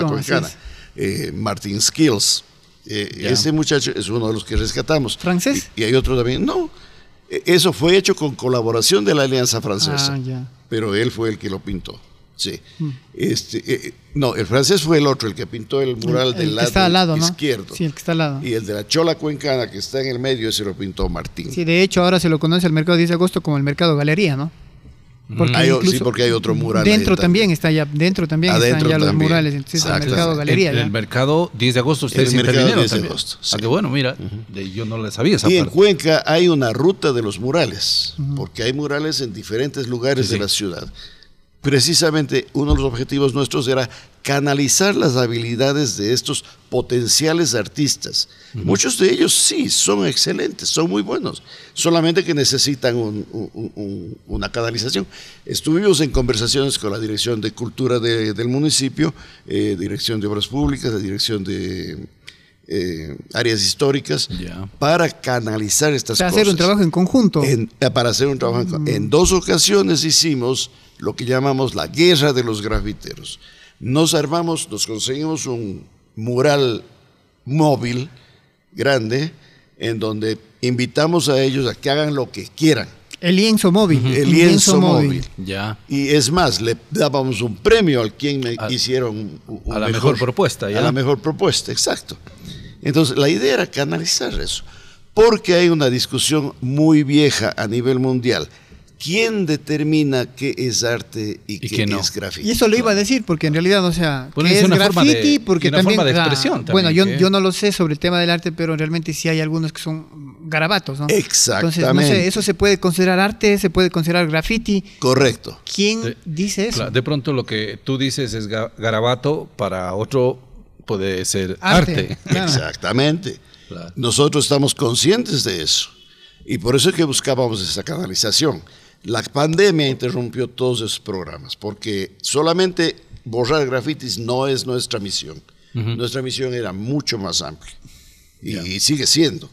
es. 0.48 0.58
eh, 0.96 1.32
Martin 1.34 1.82
Skills. 1.82 2.44
Eh, 2.88 3.10
ese 3.32 3.52
muchacho 3.52 3.92
es 3.96 4.08
uno 4.10 4.28
de 4.28 4.34
los 4.34 4.46
que 4.46 4.56
rescatamos. 4.56 5.18
¿Francés? 5.18 5.70
Y, 5.76 5.82
y 5.82 5.84
hay 5.86 5.96
otro 5.96 6.16
también. 6.16 6.46
No, 6.46 6.70
eh, 7.30 7.42
eso 7.46 7.74
fue 7.74 7.98
hecho 7.98 8.16
con 8.16 8.36
colaboración 8.36 9.04
de 9.04 9.16
la 9.16 9.24
Alianza 9.24 9.60
Francesa, 9.62 10.14
Ah, 10.14 10.18
pero 10.70 10.94
él 10.94 11.12
fue 11.12 11.30
el 11.30 11.38
que 11.40 11.50
lo 11.50 11.60
pintó. 11.60 12.00
Sí. 12.36 12.60
Mm. 12.80 12.90
Este, 13.14 13.64
eh, 13.66 13.94
no, 14.14 14.36
el 14.36 14.46
francés 14.46 14.82
fue 14.82 14.98
el 14.98 15.08
otro, 15.08 15.30
el 15.30 15.36
que 15.36 15.48
pintó 15.48 15.82
el 15.82 15.96
mural 15.96 16.30
El 16.30 16.34
del 16.36 16.50
que 16.50 16.56
lado, 16.56 16.68
está 16.68 16.86
al 16.86 16.94
lado, 16.94 17.16
¿no? 17.18 17.24
izquierdo. 17.26 17.74
Sí, 17.74 17.86
el 17.86 17.94
que 17.94 18.00
está 18.00 18.12
al 18.12 18.18
lado. 18.18 18.42
Y 18.46 18.54
el 18.54 18.66
de 18.66 18.74
la 18.74 18.88
Chola 18.88 19.16
Cuencana, 19.16 19.72
que 19.72 19.78
está 19.78 20.02
en 20.02 20.08
el 20.08 20.20
medio, 20.20 20.50
ese 20.50 20.64
lo 20.66 20.74
pintó 20.74 21.08
Martín. 21.10 21.52
Sí, 21.52 21.64
de 21.64 21.82
hecho 21.82 22.04
ahora 22.04 22.20
se 22.20 22.28
lo 22.30 22.38
conoce 22.40 22.68
el 22.68 22.74
mercado 22.74 22.98
10 22.98 23.10
de 23.10 23.16
agosto 23.16 23.42
como 23.42 23.56
el 23.58 23.64
mercado 23.64 23.96
galería, 23.96 24.36
¿no? 24.36 24.52
Porque 25.38 25.56
Hay 25.58 25.72
o- 25.72 25.80
sí, 25.82 25.88
incluso 25.88 26.04
porque 26.04 26.22
hay 26.22 26.30
otro 26.32 26.54
mural 26.54 26.84
Dentro 26.84 27.16
también. 27.16 27.46
también 27.48 27.52
está 27.52 27.72
ya, 27.72 27.86
dentro 27.86 28.28
también 28.28 28.54
Adentro 28.54 28.90
están 28.90 29.02
ya 29.02 29.06
los 29.08 29.16
murales, 29.16 29.56
entonces 29.56 29.82
el 29.84 29.88
Exacto. 29.88 30.08
mercado 30.10 30.32
En- 30.34 30.38
galería. 30.38 30.70
El 30.72 30.92
mercado 30.92 31.52
10 31.58 31.74
de 31.74 31.80
agosto 31.80 32.06
ustedes 32.06 32.30
El 32.30 32.36
mercado 32.36 32.58
intervinieron 32.60 32.84
10 32.88 33.02
de 33.02 33.08
agosto, 33.08 33.38
Ah, 33.38 33.42
sí. 33.42 33.58
qué 33.60 33.66
bueno, 33.66 33.90
mira, 33.90 34.16
yo 34.76 34.86
no 34.86 35.02
le 35.02 35.10
sabía 35.10 35.38
esa 35.38 35.50
Y 35.50 35.58
en. 35.58 35.66
Cuenca 35.66 36.22
hay 36.28 36.48
una 36.48 36.74
ruta 36.74 37.12
de 37.12 37.24
los 37.24 37.40
murales, 37.40 38.14
porque 38.36 38.62
hay 38.62 38.74
murales 38.74 39.20
en 39.22 39.34
diferentes 39.34 39.88
lugares 39.88 40.28
Sí, 40.28 40.34
de 40.34 40.38
sí. 40.38 40.42
la 40.44 40.48
ciudad. 40.48 40.94
Precisamente 41.66 42.46
uno 42.54 42.76
de 42.76 42.78
los 42.82 42.86
objetivos 42.94 43.34
nuestros 43.34 43.68
era 43.68 43.90
canalizar 44.22 44.96
las 44.96 45.16
habilidades 45.16 45.98
de 45.98 46.14
estos 46.14 46.46
potenciales 46.70 47.56
artistas. 47.56 48.30
Muchos 48.54 49.00
de 49.00 49.12
ellos 49.12 49.34
sí, 49.34 49.68
son 49.72 50.06
excelentes, 50.06 50.70
son 50.70 50.88
muy 50.92 51.02
buenos, 51.02 51.42
solamente 51.74 52.24
que 52.24 52.36
necesitan 52.36 52.96
un- 52.96 53.26
un- 53.32 53.72
un- 53.76 54.18
una 54.28 54.52
canalización. 54.52 55.08
Estuvimos 55.44 56.02
en 56.02 56.12
conversaciones 56.12 56.78
con 56.78 56.92
la 56.92 57.00
Dirección 57.00 57.42
de 57.42 57.52
Cultura 57.52 57.98
de- 57.98 58.34
del 58.34 58.48
municipio, 58.48 59.12
eh, 59.48 59.76
Dirección 59.80 60.22
de 60.22 60.28
Obras 60.28 60.46
Públicas, 60.48 60.94
la 60.94 61.00
Dirección 61.00 61.44
de 61.44 61.98
eh, 62.68 63.16
Áreas 63.34 63.62
Históricas, 63.64 64.28
para 64.80 65.08
canalizar 65.10 65.94
estas 65.94 66.18
sea, 66.18 66.28
cosas. 66.30 66.42
hacer 66.42 66.52
un 66.52 66.58
trabajo 66.58 66.82
en 66.82 66.90
conjunto. 66.90 67.44
En- 67.44 67.70
eh, 67.80 67.90
para 67.92 68.10
hacer 68.10 68.28
un 68.28 68.40
trabajo 68.40 68.76
en 68.78 68.88
En 68.88 69.10
dos 69.12 69.32
ocasiones 69.32 70.04
hicimos 70.04 70.72
lo 70.98 71.16
que 71.16 71.26
llamamos 71.26 71.76
la 71.76 71.88
guerra 71.88 72.34
de 72.34 72.44
los 72.44 72.62
grafiteros. 72.62 73.40
Nos 73.80 74.14
armamos, 74.14 74.70
nos 74.70 74.88
conseguimos 74.88 75.46
un 75.46 75.84
mural 76.16 76.84
móvil 77.46 78.10
grande 78.74 79.32
en 79.78 80.00
donde 80.00 80.38
invitamos 80.62 81.30
a 81.30 81.42
ellos 81.44 81.68
a 81.70 81.76
que 81.76 81.90
hagan 81.90 82.16
lo 82.16 82.32
que 82.32 82.48
quieran. 82.56 82.88
el 83.22 83.38
lienzo 83.38 83.72
móvil. 83.72 84.06
El 84.06 84.28
un 84.28 84.34
lienzo 84.34 84.80
móvil. 84.80 85.26
Ya. 85.38 85.80
Y 85.88 86.10
es 86.10 86.30
más, 86.32 86.62
le 86.62 86.78
dábamos 86.92 87.42
un 87.42 87.56
premio 87.56 88.02
al 88.02 88.14
quien 88.14 88.40
me 88.40 88.56
A- 88.60 88.72
hicieron 88.72 89.18
un- 89.48 89.62
un 89.66 89.74
a 89.74 89.80
la 89.80 89.88
mejor 89.88 90.18
propuesta, 90.20 90.70
ya. 90.70 90.80
A 90.80 90.82
la 90.82 90.92
mejor 90.92 91.20
propuesta, 91.20 91.72
exacto. 91.72 92.18
Entonces, 92.84 93.18
la 93.18 93.28
idea 93.30 93.56
era 93.56 93.66
canalizar 93.72 94.34
eso, 94.40 94.64
porque 95.14 95.56
hay 95.56 95.70
una 95.70 95.90
discusión 95.90 96.54
muy 96.62 97.02
vieja 97.04 97.52
a 97.58 97.68
nivel 97.68 98.00
mundial. 98.00 98.48
¿Quién 98.98 99.46
determina 99.46 100.26
qué 100.26 100.56
es 100.58 100.84
arte 100.84 101.42
y, 101.48 101.60
qué 101.60 101.68
qué 101.70 101.86
no? 101.86 102.00
es 102.00 102.12
graffiti? 102.12 102.48
Y 102.48 102.52
eso 102.52 102.68
lo 102.68 102.78
iba 102.78 102.92
a 102.92 102.96
decir, 102.96 103.24
porque 103.26 103.48
en 103.48 103.54
realidad, 103.54 103.84
o 103.86 103.92
sea, 103.92 104.30
Bueno, 104.34 104.50
que 104.50 104.56
es 104.56 104.62
es, 104.62 104.66
una 104.68 104.78
forma 104.78 105.04
graffiti, 105.04 105.34
de- 105.34 105.40
porque 105.42 105.68
una 105.68 105.78
también, 105.80 105.98
forma 106.00 106.12
de 106.12 106.18
expresión 106.18 106.66
bueno, 106.72 106.90
yo, 106.92 107.06
no 107.30 107.40
lo 107.42 107.52
sé 107.52 107.72
sobre 107.72 107.94
el 107.94 108.00
tema 108.00 108.20
del 108.20 108.30
arte, 108.30 108.52
pero 108.52 108.76
realmente 108.78 109.14
sí 109.14 109.28
hay 109.28 109.42
algunos 109.42 109.74
que 109.74 109.82
son 109.82 110.38
garabatos, 110.50 111.00
¿no? 111.00 111.08
Entonces, 111.10 111.48
no 111.62 111.68
Exactamente. 111.68 112.16
sé, 112.16 112.28
eso 112.28 112.42
se 112.42 112.54
puede 112.54 112.80
considerar 112.80 113.20
arte, 113.20 113.58
se 113.58 113.70
puede 113.70 113.90
considerar 113.90 114.28
graffiti. 114.28 114.84
Correcto. 115.00 115.60
¿Quién 115.74 116.02
De- 116.02 116.18
dice 116.26 116.68
eso? 116.70 116.78
Claro, 116.78 116.92
de 116.92 117.04
pronto 117.04 117.34
lo 117.34 117.46
que 117.46 117.78
tú 117.84 117.98
dices 117.98 118.34
es 118.34 118.50
ga- 118.50 118.72
garabato, 118.78 119.50
para 119.58 119.94
otro 119.94 120.40
puede 120.86 121.26
ser 121.26 121.58
Arte, 121.62 121.92
arte. 121.92 122.18
claro. 122.30 122.46
Exactamente. 122.52 123.40
Claro. 123.68 123.92
Nosotros 123.96 124.46
estamos 124.46 124.74
conscientes 124.76 125.44
de 125.44 125.62
eso. 125.64 125.90
Y 126.46 126.60
por 126.60 126.76
eso 126.76 126.90
es 126.90 126.96
que 126.96 127.04
buscábamos 127.04 127.60
esa 127.62 127.82
canalización. 127.84 128.62
La 129.06 129.24
pandemia 129.24 129.88
interrumpió 129.88 130.48
todos 130.50 130.80
esos 130.80 131.00
programas, 131.00 131.56
porque 131.56 132.12
solamente 132.22 132.96
borrar 133.24 133.66
grafitis 133.66 134.18
no 134.18 134.48
es 134.48 134.66
nuestra 134.66 135.00
misión. 135.00 135.42
Nuestra 135.74 136.22
misión 136.22 136.54
era 136.54 136.72
mucho 136.72 137.18
más 137.18 137.42
amplia. 137.42 137.74
Y 138.42 138.80
sigue 138.80 139.06
siendo. 139.08 139.50